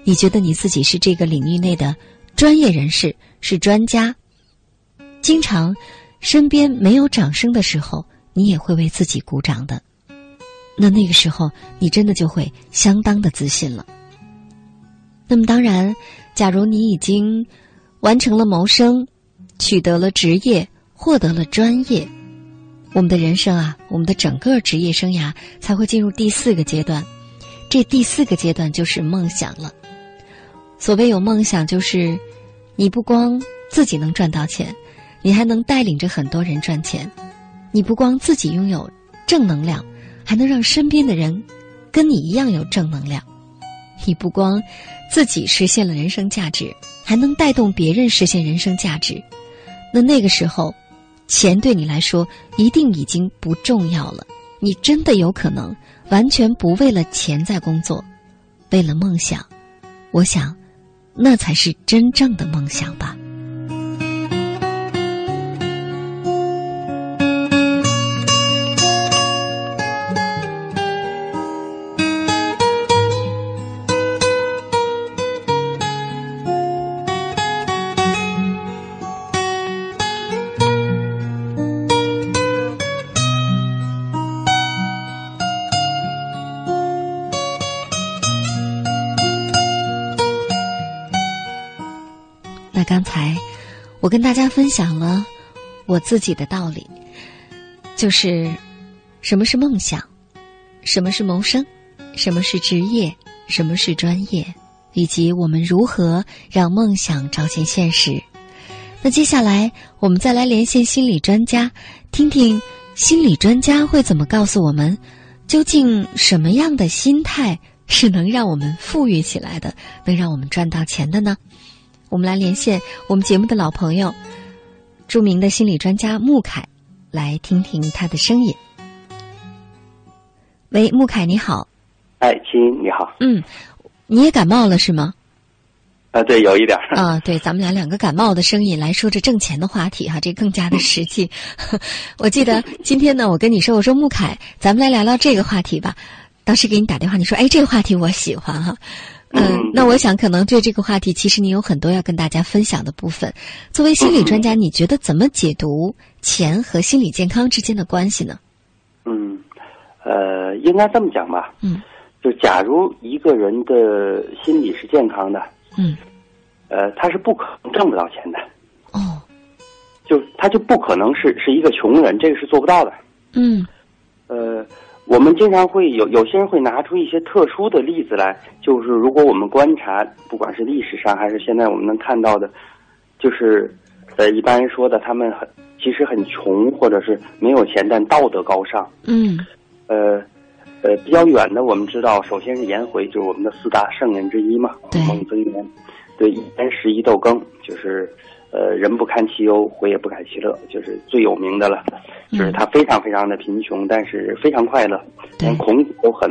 [0.04, 1.96] 你觉得你自己是这个领域内的
[2.38, 4.14] 专业人士，是专家，
[5.20, 5.74] 经常
[6.20, 9.82] 身边没有掌声的时候，你也会为自己鼓掌的。
[10.76, 13.84] 那那个时候，你真的就会相当的自信了。
[15.26, 15.92] 那么，当然，
[16.36, 17.44] 假如你已经
[18.02, 19.08] 完成了谋生，
[19.58, 22.06] 取得了职业，获得了专业，
[22.92, 27.04] 我们的人生啊，我们的整个职业生涯才会进入第四个阶段。
[27.68, 29.72] 这第四个阶段就是梦想了。
[30.80, 32.16] 所谓有梦想，就是
[32.80, 34.72] 你不光自己能赚到钱，
[35.20, 37.10] 你还能带领着很多人赚钱。
[37.72, 38.88] 你不光自己拥有
[39.26, 39.84] 正能量。
[40.28, 41.42] 还能让身边的人
[41.90, 43.22] 跟你一样有正能量。
[44.04, 44.62] 你不光
[45.10, 46.70] 自己实现了人生价值，
[47.02, 49.24] 还能带动别人实现人生价值。
[49.90, 50.74] 那那个时候，
[51.28, 54.26] 钱对你来说一定已经不重要了。
[54.60, 55.74] 你真的有可能
[56.10, 58.04] 完全不为了钱在工作，
[58.68, 59.42] 为了梦想。
[60.10, 60.54] 我想，
[61.20, 63.17] 那才是真正的梦想吧。
[94.08, 95.22] 我跟大家分享了
[95.84, 96.86] 我自己的道理，
[97.94, 98.50] 就是
[99.20, 100.02] 什么是梦想，
[100.80, 101.62] 什么是谋生，
[102.16, 103.14] 什么是职业，
[103.48, 104.54] 什么是专业，
[104.94, 108.18] 以及我们如何让梦想照进现实。
[109.02, 111.70] 那接下来，我们再来连线心理专家，
[112.10, 112.62] 听听
[112.94, 114.96] 心理专家会怎么告诉我们，
[115.46, 119.74] 究竟什么样的心态是能让我们富裕起来的，
[120.06, 121.36] 能让我们赚到钱的呢？
[122.08, 124.14] 我们来连线我们节目的老朋友，
[125.06, 126.64] 著名的心理专家穆凯，
[127.10, 128.54] 来听听他的声音。
[130.70, 131.66] 喂，穆凯，你好。
[132.18, 133.10] 哎，亲，你好。
[133.20, 133.42] 嗯，
[134.06, 135.14] 你也感冒了是吗？
[136.10, 136.78] 啊，对，有一点。
[136.96, 141.30] 啊，对，咱们俩两个感冒的声音来说这挣钱的话题哈，这更加的实际。
[142.18, 145.94] 我记得今天呢，我跟你说，我说穆凯，咱们来聊聊这个话题吧。
[146.44, 148.74] 当时给你打电话，你说，哎，这个话题我喜欢哈。
[149.30, 153.30] 嗯，那我想可能对这个话题，其实你有很多要跟大家分享的部分。
[153.72, 158.38] 作为心理专家，你觉得怎么解读钱和心理健康之间的关系呢？
[159.04, 159.38] 嗯，
[160.02, 161.52] 呃，应该这么讲吧。
[161.60, 161.82] 嗯，
[162.22, 165.42] 就假如一个人的心理是健康的，
[165.76, 165.94] 嗯，
[166.68, 168.38] 呃，他是不可能挣不到钱的。
[168.92, 169.20] 哦，
[170.06, 172.92] 就他就不可能是是一个穷人，这个是做不到的。
[173.34, 173.66] 嗯，
[174.28, 174.64] 呃。
[175.08, 182.48] 我们经常会有有些人会拿出一些特殊的例子来，就是如果我们观察，不管是历史上还是现在我们能看到的，
[183.18, 183.74] 就是
[184.16, 185.48] 呃一般人说的他们很
[185.82, 188.86] 其实很穷，或者是没有钱但道德高尚。
[189.06, 189.38] 嗯，
[189.86, 190.22] 呃
[190.82, 194.74] 呃比较远的，我们知道，首先是颜回，就是我们的四大圣人之一嘛，
[195.08, 195.66] 孟曾源，
[196.18, 198.12] 对一簪食一豆羹，就是
[198.50, 201.84] 呃人不堪其忧，回也不改其乐，就是最有名的了。
[202.30, 205.00] 就是他非常非常的贫穷，但是非常快乐。
[205.40, 206.30] 连孔子都很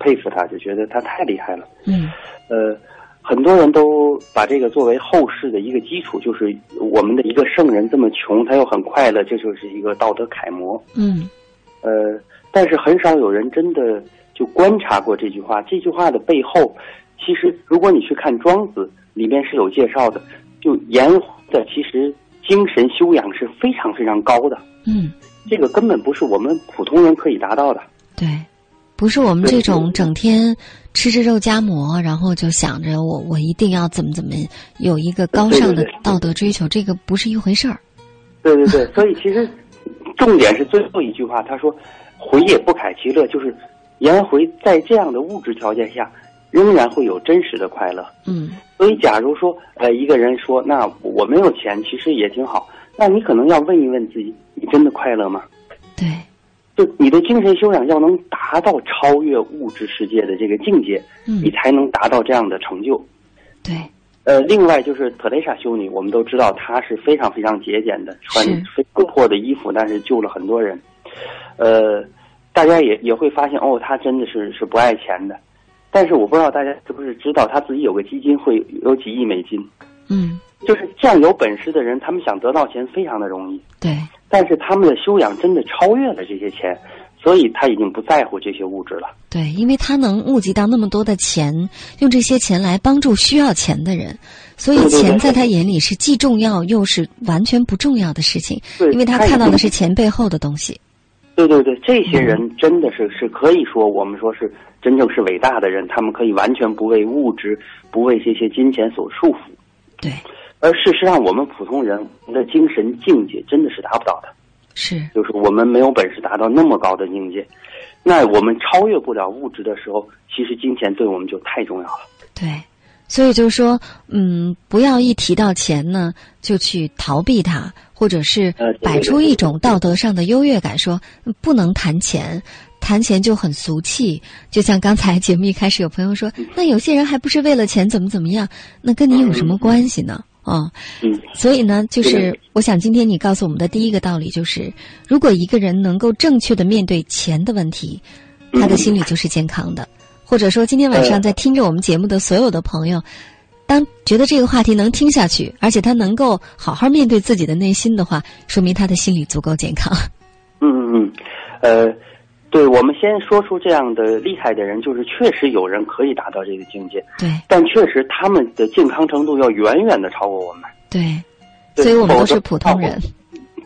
[0.00, 1.68] 佩服他，就觉得他太厉害了。
[1.84, 2.08] 嗯，
[2.48, 2.74] 呃，
[3.20, 10.82] 很多人都把这个作为后世的一个基础，就是我们的一个圣人这么穷，他又很快乐，这就是一个道德楷模。
[10.96, 11.28] 嗯，
[11.82, 12.18] 呃，
[12.50, 14.02] 但是很少有人真的
[14.32, 15.60] 就观察过这句话。
[15.62, 16.74] 这句话的背后，
[17.22, 20.18] 其实如果你去看《庄子》里面是有介绍的，
[20.62, 22.14] 就颜回的其实
[22.46, 24.58] 精神修养是非常非常高的。
[24.84, 25.12] 嗯，
[25.48, 27.80] 这个根本不是我们普通人可以达到的。
[28.16, 28.28] 对。
[28.98, 30.56] 不是我们这种整天
[30.94, 34.30] 吃着肉夹馍，然后就想着我我一定要怎么怎么
[34.78, 37.78] 有一个高尚的道德追求，这个不是一回事儿。
[38.42, 39.46] 对对对，所以其实
[40.16, 41.70] 重点是最后一句话，他说
[42.16, 43.54] “回也不凯其乐”，就是
[43.98, 46.10] 颜回在这样的物质条件下，
[46.64, 48.06] 仍然会有真实的快乐。
[48.26, 48.50] 嗯。
[48.78, 55.42] 所以，假如说呃一个人说，那我没有钱，其实也挺好，那你可能要问一问自己，你真的快乐吗？
[55.96, 56.06] 对。
[56.76, 63.02] 就你的精神修养要能达到超越物质世界的这个境界，嗯，你才能达到这样的成就。
[63.64, 63.74] 对，
[64.24, 68.44] 呃，另外就是特蕾莎修女，我们都知道她是非常非常节俭的，穿
[68.76, 70.78] 非常破的衣服，但是救了很多人。
[71.56, 72.04] 呃，
[72.52, 75.34] 大家也也会发现，哦，她真的是是不爱钱的。
[75.96, 79.58] 但是我不知道大家是不是知道，他自己有个基金会，有几亿美金。
[80.10, 83.58] 嗯，就是这样有本事的人，他们想得到钱非常的容易。
[83.80, 83.96] 对。
[84.28, 86.78] 但是他们的修养真的超越了这些钱，
[87.18, 89.08] 所以他已经不在乎这些物质了。
[89.30, 91.50] 对，因为他能募集到那么多的钱，
[92.00, 94.18] 用这些钱来帮助需要钱的人，
[94.58, 98.60] 所以钱在他眼里是既重要又是完全不重要的事情。
[98.76, 100.78] 对因为他看到的是钱背后的东西。
[101.34, 104.52] 对对对，这些人真的是是可以说我们说是
[104.86, 107.58] 真正是伟大的人，他们可以完全不为物质、
[107.90, 109.38] 不为这些金钱所束缚。
[110.00, 110.12] 对。
[110.60, 111.98] 而事实上，我们普通人
[112.32, 114.28] 的精神境界真的是达不到的，
[114.76, 117.44] 是，就是我们没有本事达到那么高的境界，
[118.04, 121.98] 那我们超越不了物质的时候，其实金钱对我们就太重要了。
[122.32, 122.48] 对，
[123.08, 131.00] 所以就是说，嗯，不要一提到钱呢，就去逃避它，或者是摆出一种道德上的优越感，说
[131.40, 132.42] 不能谈钱，
[132.78, 134.20] 谈钱就很俗气。
[134.50, 138.46] 就像刚才节目一开始有朋友说，那有些人还不是为了钱怎么怎么样，
[138.82, 140.22] 那跟你有什么关系呢？
[140.42, 140.70] 啊，
[141.02, 144.70] 嗯，所以呢，就是我想今天你告诉我们的第一个道理就是，
[145.08, 147.98] 如果一个人能够正确的面对钱的问题，
[148.52, 149.88] 他的心理就是健康的。
[150.28, 153.00] 或者说，今天晚上在听着我们节目的所有的朋友，
[153.66, 159.92] 当觉得这个话题能听下去，而且他能够好好面对自己的内心的话，说明他的心理足够健康。
[160.60, 161.12] 嗯嗯嗯，
[161.60, 161.94] 呃。
[162.48, 167.04] 对，我们先说出这样的厉害的人，就是确实有人可以达到这个境界。
[167.18, 170.62] 对，但确实他们的健康程度要远远的超过我们。
[170.88, 171.20] 对，
[171.74, 172.98] 所以我们都是普通人。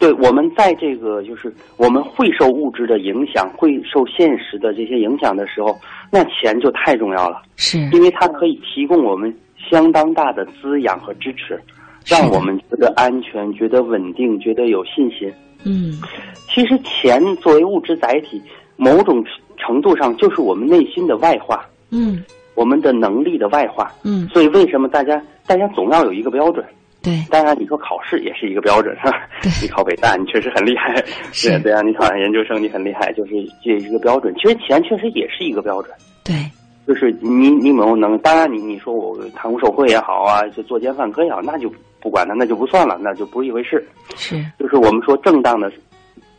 [0.00, 5.78] 对，我们在这个就是我们会受物质的影响，会受现实的这些影响的时候，
[6.10, 7.42] 那钱就太重要了。
[7.56, 9.32] 是，因为它可以提供我们
[9.68, 11.60] 相当大的滋养和支持，
[12.06, 15.32] 让我们觉得安全、觉得稳定、觉得有信心。
[15.64, 16.00] 嗯，
[16.48, 18.40] 其实钱作为物质载体。
[18.82, 19.22] 某种
[19.58, 26.64] 程度上就是我们内心的外化，嗯，我们的能力的外化，嗯，所以为什么大家大家总要有一个标准？
[27.02, 29.28] 对，当然你说考试也是一个标准， 是吧，
[29.60, 30.94] 你考北大你确实很厉害，
[31.44, 33.32] 对，对啊，你考上研究生你很厉害，就是
[33.62, 34.34] 这一个标准。
[34.36, 35.94] 其实钱确实也是一个标准，
[36.24, 36.36] 对，
[36.90, 38.18] 就是你你有没有能？
[38.18, 43.86] 当然你你说我贪污受贿也好啊，就作奸犯科也好，那就不管了，那就不算了，那就不是一回事。
[44.16, 45.70] 是，就是我们说正当的。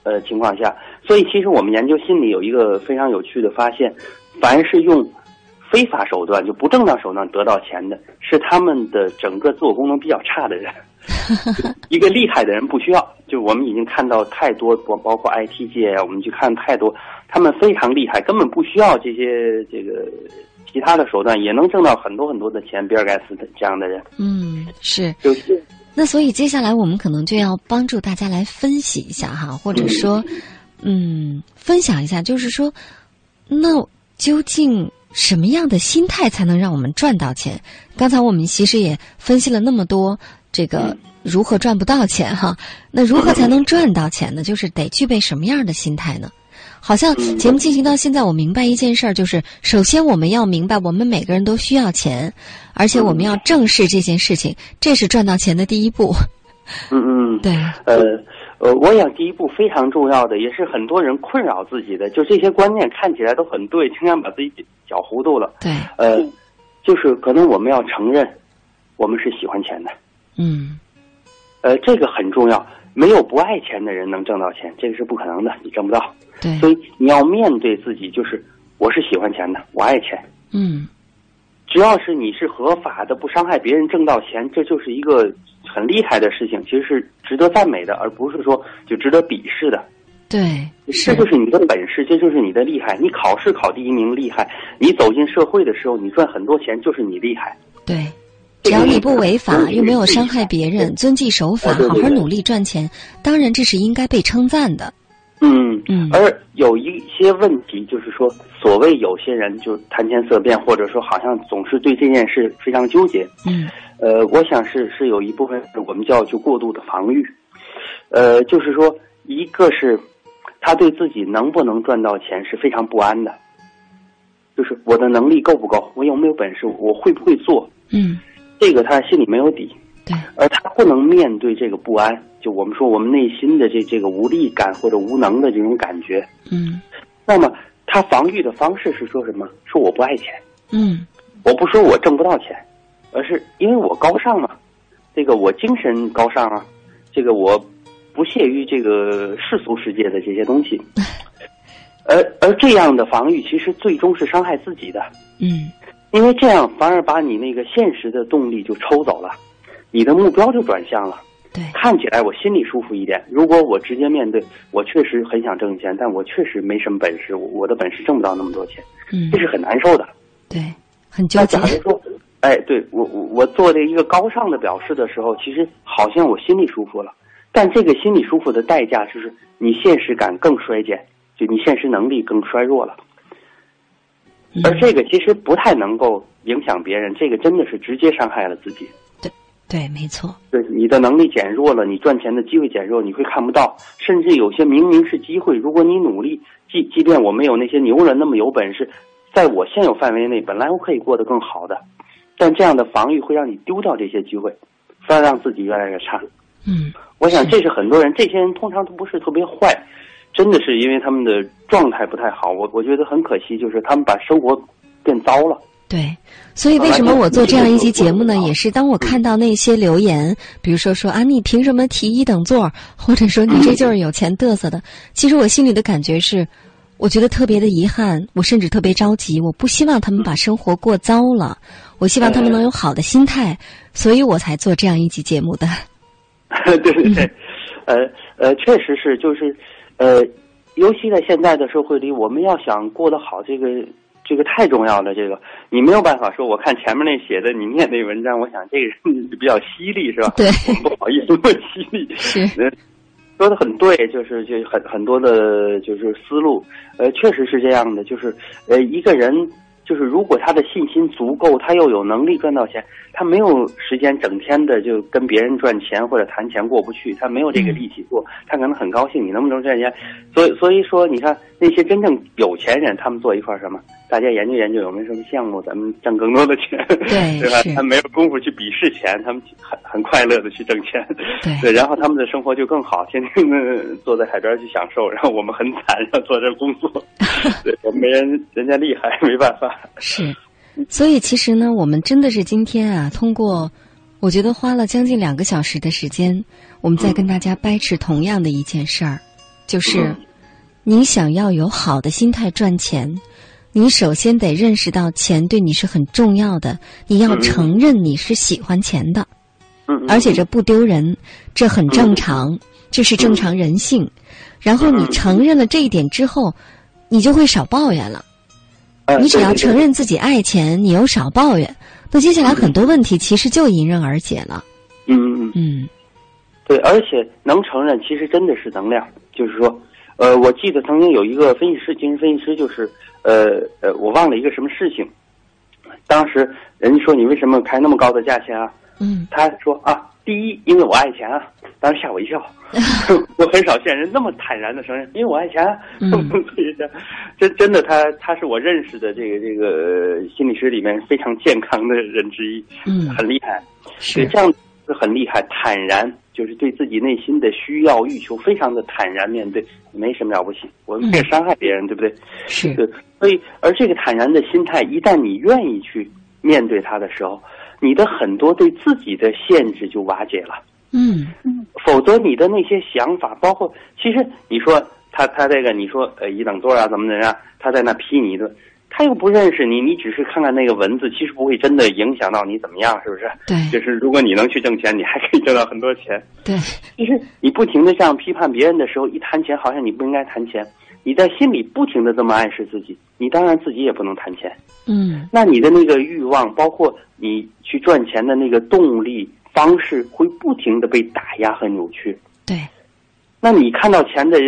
[0.04, 3.94] 呃，情况下，所以其实我们研究心理有一个非常有趣的发现，
[4.42, 5.08] 凡是用
[5.72, 10.74] 非法手段就不正当手段得到钱的，是他们的整个自我功能比较差的人。
[11.90, 16.94] 一个厉害的人不需要，就我们已经看到太多，包包括 IT 界啊，我们去看太多，
[17.28, 20.06] 他们非常厉害，根本不需要这些这个
[20.72, 22.88] 其他的手段，也能挣到很多很多的钱。
[22.88, 25.14] 比尔盖茨的这样的人，嗯，是。
[25.22, 25.62] 就是
[25.94, 30.24] 那所以接下来我们可能就要帮助大家来分析一下哈，或者说，
[30.82, 32.72] 嗯，分享一下，就是说，
[33.50, 33.86] 那
[34.18, 37.60] 究竟什么样的心态才能让我们赚到钱？
[37.98, 40.18] 刚才我们其实也分析了那么多，
[40.52, 42.56] 这个如何赚不到钱哈？
[42.92, 44.44] 那如何才能赚到钱呢？
[44.44, 46.30] 就是得具备什么样的心态呢？
[46.80, 52.34] 好像节目进行到现在，我明白一件事儿，就是首先我们要明白，我们每个人都需要钱，
[52.74, 56.12] 而且我们要正视这件事情，这是赚到钱的第一步。
[56.90, 57.54] 嗯嗯， 对。
[57.86, 58.02] 呃
[58.58, 65.52] 呃，我想第一步非常重要的，也是很多人困扰自己的，就这些观念看起来都很对，经常把自己搅糊涂了。
[65.60, 65.72] 对。
[65.98, 66.18] 呃，
[66.84, 68.28] 就是可能我们要承认，
[68.98, 69.90] 我们是喜欢钱的。
[70.42, 70.80] 嗯。
[71.62, 72.66] 呃，这个很重要。
[72.94, 76.14] 没有不爱钱的人能挣到钱，这个是不可能的，你挣不到。
[76.42, 78.44] 对，所以你要面对自己，就是
[78.80, 80.20] 我是喜欢钱的，我爱钱。
[80.52, 80.88] 嗯，
[81.68, 85.34] 只要是你是合法的，不伤害别人，挣到钱，这就是一个
[85.66, 89.82] 很厉害的事情，其实是值得赞美的，而不是说就值得鄙视的。
[90.28, 90.68] 对，
[91.06, 92.98] 这就是你的本事，这就是你的厉害。
[92.98, 97.56] 你考试考第一名厉害，你走进社会的时候，你赚很多钱就是你厉害。
[97.86, 98.06] 对，
[98.64, 102.90] 只要你不违法，又没有伤害别人，遵纪守法，好好努力赚钱，
[103.24, 104.94] 当然这是应该被称赞的。
[105.42, 106.10] 嗯嗯。
[106.14, 108.30] 而有一些问题，就是说，
[108.62, 113.28] 所谓有些人就谈钱色变，或者说好像总是对这件事非常纠结。
[113.46, 113.68] 嗯。
[114.00, 117.24] 呃，我想是是有一部分我们叫就过度的防御。
[118.10, 118.96] 呃，就是说，
[119.26, 120.00] 一个是。
[120.64, 123.34] 他对自己能不能赚到钱是非常不安的，
[124.56, 127.68] 就是我的能力够不够，我有没有本事，我会不会做？
[127.90, 128.20] 嗯，
[128.62, 129.76] 这个他心里没有底。
[130.06, 136.26] 对，而他不能面对这个不安，就我们说我们内心的这这个无力感或者无能的这种感觉。
[136.50, 136.80] 嗯，
[137.26, 137.52] 那么
[137.86, 139.50] 他防御的方式是说什么？
[139.66, 140.34] 说我不爱钱。
[140.72, 141.06] 嗯，
[141.44, 142.56] 我不说我挣不到钱，
[143.12, 144.52] 而是因为我高尚嘛，
[145.16, 146.66] 这个我精神高尚啊，
[147.12, 147.62] 这个我。
[148.14, 150.78] 不屑于这个世俗世界的这些东西，
[152.04, 155.02] 而而这样的防御其实最终是伤害自己的。
[155.40, 155.72] 嗯，
[156.12, 159.32] 因为这样反而把你那个现实的动力就抽走了，
[159.92, 161.22] 你的目标就转向了。
[161.54, 163.22] 对，看起来我心里舒服一点。
[163.30, 164.42] 如果我直接面对，
[164.72, 168.82] 我确实很想挣钱，但我确实没什么本事，我的本事挣不到那么多钱。
[169.12, 170.08] 嗯，这是很难受的。
[170.48, 170.62] 对，
[171.10, 171.58] 很纠结。
[171.58, 172.02] 假如说，
[172.40, 177.12] 哎，对我我我做了一个高尚的表示的时候，其实好像我心里舒服了。
[177.52, 181.06] 但这个心里舒服的代价就是你现实感更衰减，
[181.38, 182.96] 就你现实能力更衰弱了。
[184.64, 188.88] 而这个其实不太能够影响别人，这个真的是直接伤害了自己。
[189.22, 189.32] 对，
[189.68, 190.36] 对，没错。
[190.52, 196.42] 对，你的能力减弱了，你赚钱的机会减弱，你会看不到，甚至有些明明是机会，如果你努力，
[196.72, 198.90] 即即便我没有那些牛人那么有本事，
[199.34, 201.80] 在我现有范围内，本来我可以过得更好的，
[202.38, 204.54] 但这样的防御会让你丢掉这些机会，
[205.08, 206.22] 反而让自己越来越差。
[206.68, 206.92] 嗯。
[207.20, 209.72] 我想，这是很多人，这些人通常都不是特别坏，
[210.34, 212.52] 真的是因为他们的状态不太好。
[212.52, 214.60] 我我觉得很可惜，就是他们把生活
[215.04, 215.60] 变糟了。
[215.88, 216.16] 对，
[216.56, 218.38] 所以为什么我做这样一期节目呢？
[218.48, 224.82] 也是当我看到那些留言，比如说说啊，你凭什么提一等座，或者说你这就是有钱嘚瑟的。
[225.14, 226.48] 其实我心里的感觉是，
[226.98, 229.42] 我觉得特别的遗憾，我甚至特别着急。
[229.42, 231.58] 我不希望他们把生活过糟了，
[232.00, 233.58] 我希望他们能有好的心态，
[233.94, 235.68] 所以我才做这样一期节目的。
[236.66, 237.30] 对对对，
[237.86, 237.96] 呃
[238.38, 239.54] 呃，确实是，就是，
[240.02, 240.26] 呃，
[240.74, 243.68] 尤其在现在的社会里，我们要想过得好，这个
[244.26, 245.14] 这个太重要了。
[245.14, 245.40] 这个
[245.70, 250.34] 你没有办法说，我看前面那写的，你念那文章，我想这个人比较犀利，是吧？
[250.36, 250.48] 对，
[250.82, 252.08] 不好意思，问犀利。
[252.18, 252.74] 是，
[253.38, 256.66] 说的很对，就是就很很多的，就是思路，
[256.98, 258.36] 呃，确实是这样的，就是
[258.68, 259.48] 呃，一个人。
[259.92, 262.82] 就是如果他的信心足够，他又有能力赚到钱，
[263.12, 269.94] 他没有时间整天的就跟别人赚钱或者谈钱过不去，他没有这个力气做，他可能很高兴你能不能赚钱。
[270.34, 273.82] 所以所以说，你看那些真正有钱人，他们坐一块儿什么？
[274.12, 277.64] 大家研究研究有没有什么项目，咱们挣更多的钱，对 对吧？
[277.74, 281.00] 他没有功夫去鄙视钱，他们很很快乐的去挣钱，
[281.62, 286.92] 对，然后他们的生活就更好，天天的坐在海边去享受，然后我们很惨，要坐这工作，
[287.64, 289.74] 对，我们没人人家厉害，没办法。
[290.00, 290.36] 是，
[290.90, 293.72] 所以其实呢，我们真的是今天啊，通过，
[294.20, 296.44] 我觉得花了将近两个小时的时间，
[296.82, 299.20] 我们在跟大家掰扯同样的一件事儿，
[299.68, 300.14] 就是，
[300.84, 303.10] 你想要有好的心态赚钱，
[303.74, 309.26] 你首先得认识到钱对你是很重要的，你要承认你是喜欢钱的，
[310.08, 311.16] 而且这不丢人，
[311.54, 312.60] 这很正常，
[312.90, 314.10] 这是正常人性。
[314.60, 316.54] 然后你承认了这一点之后，
[317.10, 318.24] 你就会少抱怨了。
[319.20, 321.76] 你只要承认自己爱钱，你又少抱怨，
[322.12, 324.64] 那接下来很多问题其实就迎刃而解了。
[325.08, 325.90] 嗯嗯嗯，
[326.68, 329.06] 对，而且能承认，其实真的是能量。
[329.34, 329.82] 就是说，
[330.18, 332.90] 呃，我记得曾经有一个分析师，精神分析师，就是
[333.24, 335.08] 呃呃，我忘了一个什么事情。
[336.08, 338.72] 当时人家说你为什么开那么高的价钱啊？
[339.00, 340.08] 嗯，他说啊。
[340.24, 341.42] 第一，因为我爱钱啊，
[341.80, 342.40] 当时吓我一跳。
[343.40, 345.66] 我很少见人那么坦然的承认，因为我爱钱。
[347.40, 352.64] 这真的，他他是我认识的这个这个心理学里面非常健康的人之一。
[352.86, 353.60] 嗯，很厉害。
[353.98, 360.70] 是这样子很厉害，坦然就是对自己内心的需要欲求非常的坦然面对，没什么了不起。
[360.86, 362.14] 我们也伤害别人，对不对？
[362.46, 362.94] 是。
[363.22, 366.12] 所以，而这个坦然的心态，一旦你愿意去
[366.42, 367.42] 面对它的时候。
[367.84, 370.54] 你的很多对自己的限制就瓦解了，
[370.92, 374.80] 嗯嗯，否则你的那些想法，包括其实你说
[375.12, 378.56] 他他这个你说呃一等座啊怎么怎么样，他在那批你一顿，
[378.88, 383.32] 他又不认识你，你只是看看那个文字，其实不会真的影响到你怎么样，是不是？
[383.48, 383.58] 对。
[383.72, 386.22] 就是如果你能去挣钱，你还可以挣到很多钱。
[386.46, 386.56] 对。
[386.96, 390.64] 其实你不停的这样批判别人的时候，一谈钱好像你不应该谈钱，
[391.04, 394.52] 你在心里不停的这么暗示自己，你当然自己也不能谈钱。
[394.86, 395.28] 嗯。
[395.32, 402.18] 那你的那个欲望，包括你去赚钱的那个动力方式，会不停的被打压和扭曲。
[402.46, 402.58] 对。
[403.40, 404.40] 那你看到钱的。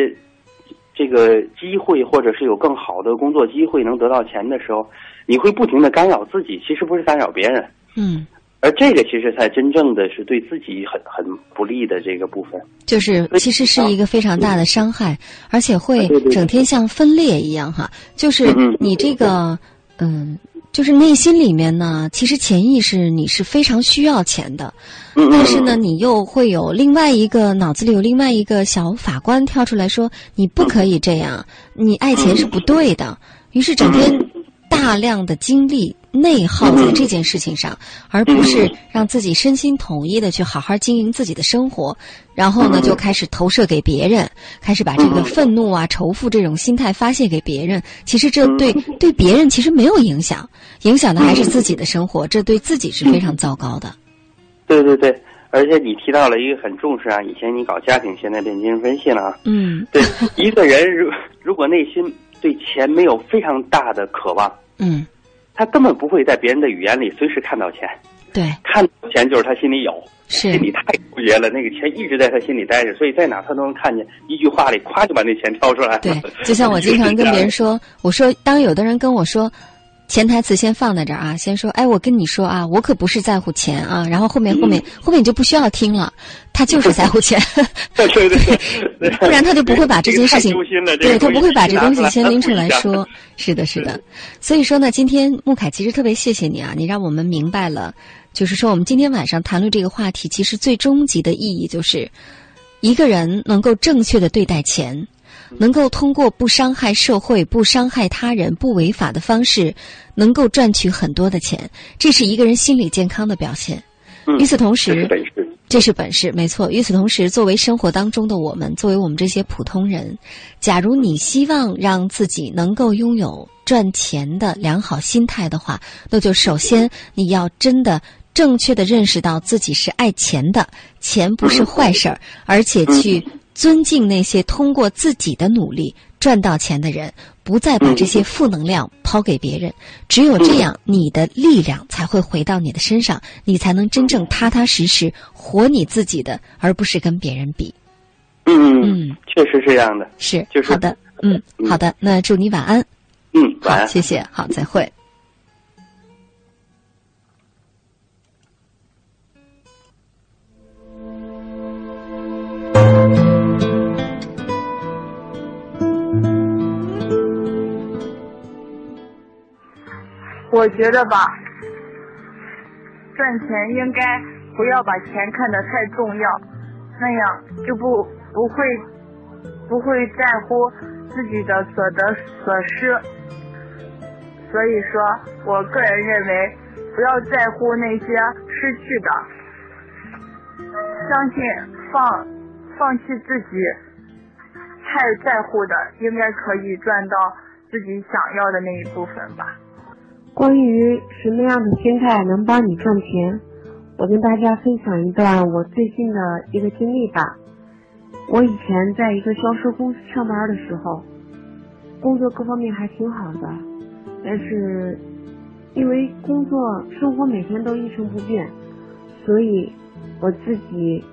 [0.96, 4.88] 这个机会，或者是有更好的工作机会，能得到钱的时候，
[5.26, 7.66] 你会不停的干扰自己，其实不是干扰别人。
[7.98, 8.28] 嗯，
[8.64, 12.60] 而这个其实才真正的是对自己很很不利的这个部分。
[12.86, 15.18] 就是其实是一个非常大的伤害，
[15.50, 17.92] 而且会整天像分裂一样哈。
[18.16, 18.48] 就是
[18.80, 19.60] 你这个，
[19.98, 20.40] 嗯。
[20.72, 24.74] 就是内心里面呢，其实潜意识你是非常需要钱的，
[25.14, 31.46] 但是呢，你又会有另外一个脑子里有另外一个小法官跳出来说，你不可以这样，
[31.76, 33.16] 你爱钱是不对的。
[33.52, 34.12] 于是整天
[34.68, 35.96] 大量的精力。
[36.16, 37.76] 内耗在这件事情上，
[38.10, 41.98] 而不是让自己身心统一的去好好经营自己的生活，
[42.36, 44.30] 然后呢，就开始投射给别人，
[44.62, 47.82] 开始把这个愤怒啊、仇富这种心态发泄给别人。
[48.06, 50.48] 其实这对对别人其实没有影响，
[50.84, 53.92] 影响的还是自己的生活，这对自己是非常糟糕的。
[54.68, 59.38] 对对对，而且你提到了一个很重视啊，以前你搞家庭，现在变精神分析了啊。
[59.46, 60.00] 嗯，对，
[60.36, 61.10] 一个人如
[61.42, 62.04] 如果内心
[62.40, 65.08] 对钱没有非常大的渴望，嗯。
[65.54, 67.88] 他根本不会在别人的语言里随时看到钱，
[68.34, 69.94] 对，看到钱就是他心里有，
[70.28, 75.98] 是心里太纠结了，那个钱一直在他心里待着，所以在哪他都能看见，一句话里咵就把那钱挑出来。
[76.00, 76.12] 对，
[76.44, 79.52] 就像我经常跟别人说， 我说当有的人跟我说。
[80.08, 86.14] 潜台词先放在这儿啊，先说，哎，我跟你说啊，我可不是在乎钱啊，然后后面后面后面你就不需要听了，
[86.52, 87.42] 他就是在乎钱，
[87.96, 90.54] 对对对，不然他就不会把这件事情，
[91.00, 94.00] 对他不会把这东西先拎出来说，是的，是的，
[94.40, 97.94] 所以说呢，今天穆凯其实特别谢谢你啊，你让我们明白了，
[98.34, 102.12] 就是说我们今天晚上谈论这个话题，其实最终极的意义就是，
[102.82, 105.08] 一个人能够正确的对待钱。
[105.58, 109.74] 能够通过不伤害社会、不伤害他人、不违法的方式，
[110.16, 113.82] 能够赚取很多的钱，这是一个人心理健康的表现。
[114.40, 115.08] 与此同时，
[115.68, 116.72] 这是本事，没错。
[116.72, 120.18] 与此同时，作为生活当中的我们，作为我们这些普通人，
[120.60, 125.80] 假如你希望让自己能够拥有赚钱的良好心态的话，
[126.10, 128.02] 那就首先你要真的
[128.34, 130.68] 正确的认识到自己是爱钱的，
[131.02, 133.26] 钱不是坏事儿，而且去。
[133.54, 139.74] 尊敬那些通过自己的努力赚到钱的人，不再把这些负能量抛给别人。
[140.08, 147.74] 只有这样，你的力量才会回到你的身上，你才能真正踏踏实实活你自己的，而不是跟别人比。
[148.46, 150.10] 嗯嗯，确实是这样的。
[150.18, 150.98] 是，就是好的。
[151.22, 151.94] 嗯，好的。
[152.00, 152.84] 那祝你晚安。
[153.34, 153.88] 嗯，晚安。
[153.88, 154.26] 谢谢。
[154.32, 154.92] 好，再会。
[170.54, 171.18] 我觉得吧，
[173.16, 174.22] 赚钱应该
[174.56, 176.42] 不要把钱看得太重要，
[177.02, 178.64] 那样就不不会
[179.68, 180.70] 不会在乎
[181.10, 182.96] 自己的所得所失。
[184.52, 185.02] 所以说
[185.44, 186.58] 我个人认为，
[186.96, 189.10] 不要在乎那些失去的，
[191.10, 191.44] 相信
[191.92, 192.28] 放
[192.78, 193.58] 放弃自己
[194.86, 197.18] 太在乎的，应该可以赚到
[197.72, 199.58] 自己想要的那一部分吧。
[200.34, 203.40] 关于什么样的心态能帮你赚钱，
[204.00, 206.20] 我跟大家分享一段我最近的
[206.52, 207.38] 一个经历吧。
[208.30, 211.04] 我以前在一个销售公司上班的时候，
[212.02, 213.48] 工作各方面还挺好的，
[214.26, 214.98] 但是
[215.76, 218.50] 因为工作生活每天都一成不变，
[219.24, 219.72] 所以
[220.20, 221.04] 我自己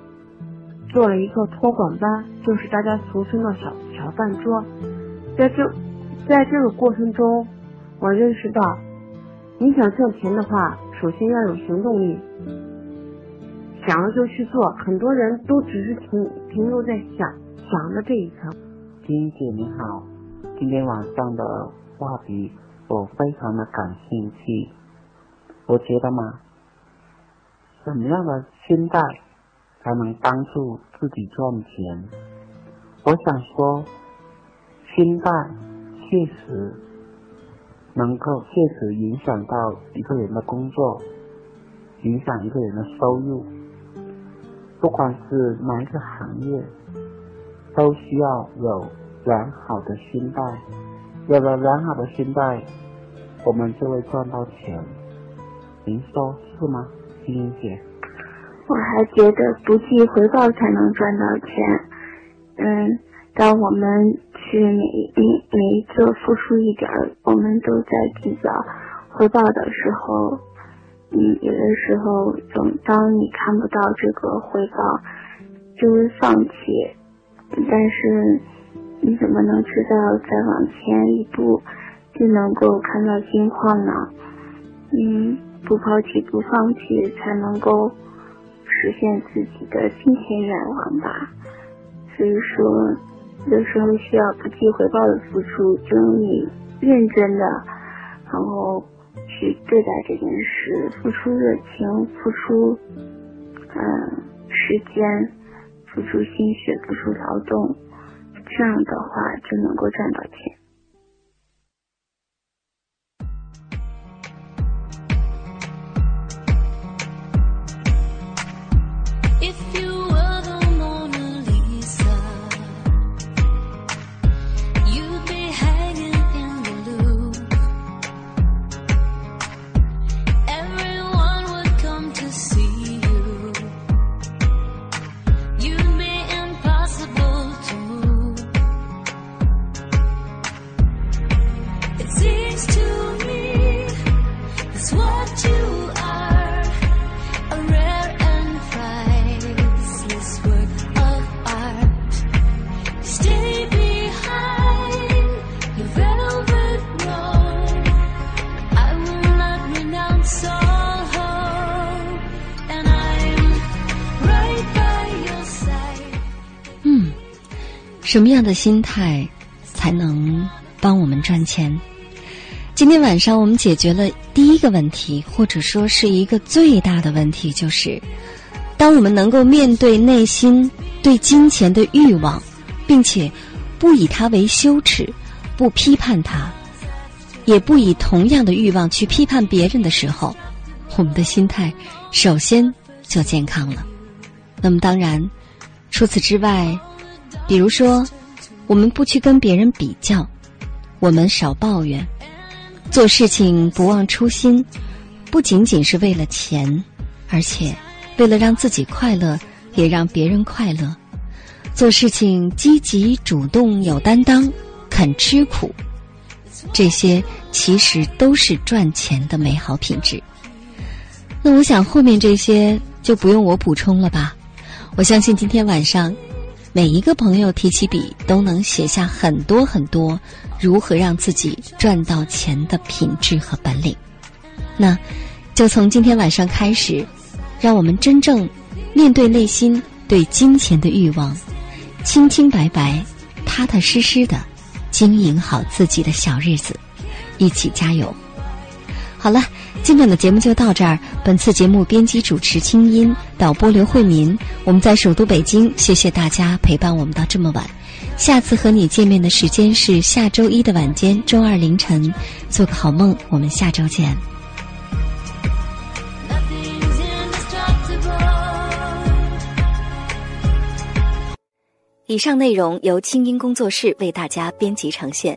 [0.89, 4.65] 做了一个托管班，就是大家俗称的小小饭桌。
[5.37, 5.71] 在这
[6.27, 7.47] 在这个过程中，
[8.01, 8.79] 我认识到。
[9.63, 12.19] 你想挣钱的话，首先要有行动力，
[13.87, 14.71] 想了就去做。
[14.71, 16.09] 很多人都只是停
[16.49, 18.51] 停留在想想的这一层。
[19.07, 20.03] 金姐你好，
[20.59, 21.45] 今天晚上的
[21.99, 22.51] 话题
[22.89, 24.71] 我非常的感兴趣。
[25.67, 26.41] 我觉得嘛，
[27.85, 28.99] 什么样的心态
[29.83, 32.09] 才能帮助自己赚钱？
[33.05, 33.85] 我想说，
[34.97, 35.31] 心态
[36.09, 36.75] 确实。
[37.95, 41.01] 能够确实影响到一个人的工作，
[42.03, 43.45] 影响一个人的收入。
[44.81, 46.63] 不管是哪一个行业，
[47.75, 48.87] 都需要有
[49.25, 50.41] 良好的心态。
[51.29, 52.65] 有了良好的心态，
[53.45, 54.83] 我们就会赚到钱。
[55.85, 56.89] 您说是吗，
[57.25, 57.81] 青音姐？
[58.67, 61.81] 我还觉得不计回报才能赚到钱。
[62.57, 62.99] 嗯，
[63.35, 64.19] 当我们
[64.51, 64.83] 是每
[65.15, 65.23] 每
[65.53, 66.91] 每一个付出一点，
[67.23, 67.91] 我们都在
[68.23, 68.51] 计较
[69.11, 70.39] 回报的时候，
[71.13, 74.77] 嗯，有的时候，总当你看不到这个回报，
[75.79, 76.51] 就会放弃。
[77.69, 78.41] 但是，
[79.01, 81.63] 你怎么能知道再往前一步
[82.15, 83.93] 就能够看到金矿呢？
[84.93, 87.91] 嗯，不抛弃不放弃，才能够。
[88.83, 91.29] 实现自己的金钱愿望吧，
[92.17, 92.97] 所以说，
[93.47, 96.47] 有时候需要不计回报的付出，就你
[96.81, 97.45] 认真的，
[98.27, 98.85] 然后
[99.27, 102.79] 去对待这件事，付出热情，付出
[103.75, 103.81] 嗯
[104.49, 105.33] 时间，
[105.87, 107.75] 付出心血，付出劳动，
[108.47, 110.60] 这样的话就能够赚到钱。
[168.41, 169.29] 样的心态
[169.63, 170.49] 才能
[170.81, 171.79] 帮我们赚钱？
[172.75, 178.01] 今天晚上我们解决了第一个问题，或者说是一个最大的问题，就是
[178.79, 180.71] 当我们能够面对内心
[181.03, 182.43] 对金钱的欲望，
[182.87, 183.31] 并且
[183.79, 185.07] 不以它为羞耻，
[185.59, 186.51] 不批判它，
[187.45, 190.35] 也不以同样的欲望去批判别人的时候，
[190.97, 191.71] 我们的心态
[192.11, 192.75] 首先
[193.07, 193.85] 就健康了。
[194.63, 195.31] 那么，当然，
[195.91, 196.75] 除此之外。
[197.47, 198.05] 比如说，
[198.71, 200.25] 我们不去跟别人比较，
[201.01, 202.07] 我们少抱怨，
[202.89, 204.65] 做事情不忘初心，
[205.29, 206.85] 不仅仅是为了钱，
[207.31, 207.75] 而且
[208.19, 209.37] 为了让自己快乐，
[209.75, 210.97] 也让别人快乐。
[211.75, 214.49] 做事情积极主动有担当，
[214.89, 215.75] 肯吃苦，
[216.73, 220.23] 这些其实都是赚钱的美好品质。
[221.43, 224.33] 那我想后面这些就不用我补充了吧？
[224.95, 226.15] 我相信今天晚上。
[226.73, 230.19] 每一个朋友提起笔，都能写下很多很多
[230.61, 233.95] 如何让自己赚到钱的品质和本领。
[234.77, 234.97] 那，
[235.55, 237.05] 就从今天晚上开始，
[237.61, 238.49] 让我们真正
[238.95, 241.37] 面对内心对金钱的欲望，
[242.05, 243.05] 清清白白、
[243.45, 244.39] 踏踏实实的
[244.93, 246.79] 经营好自己的小日子，
[247.39, 248.15] 一起加油！
[249.19, 249.43] 好了。
[249.83, 250.99] 今晚的节目就到这儿。
[251.25, 254.39] 本次节目编辑主持清音，导播刘慧民。
[254.65, 257.65] 我们在首都北京，谢谢大家陪伴我们到这么晚。
[258.17, 262.13] 下次和你见面的时间是下周一的晚间，周二凌晨。
[262.49, 264.17] 做个好梦，我们下周见。
[272.07, 275.37] 以上内容由清音工作室为大家编辑呈现。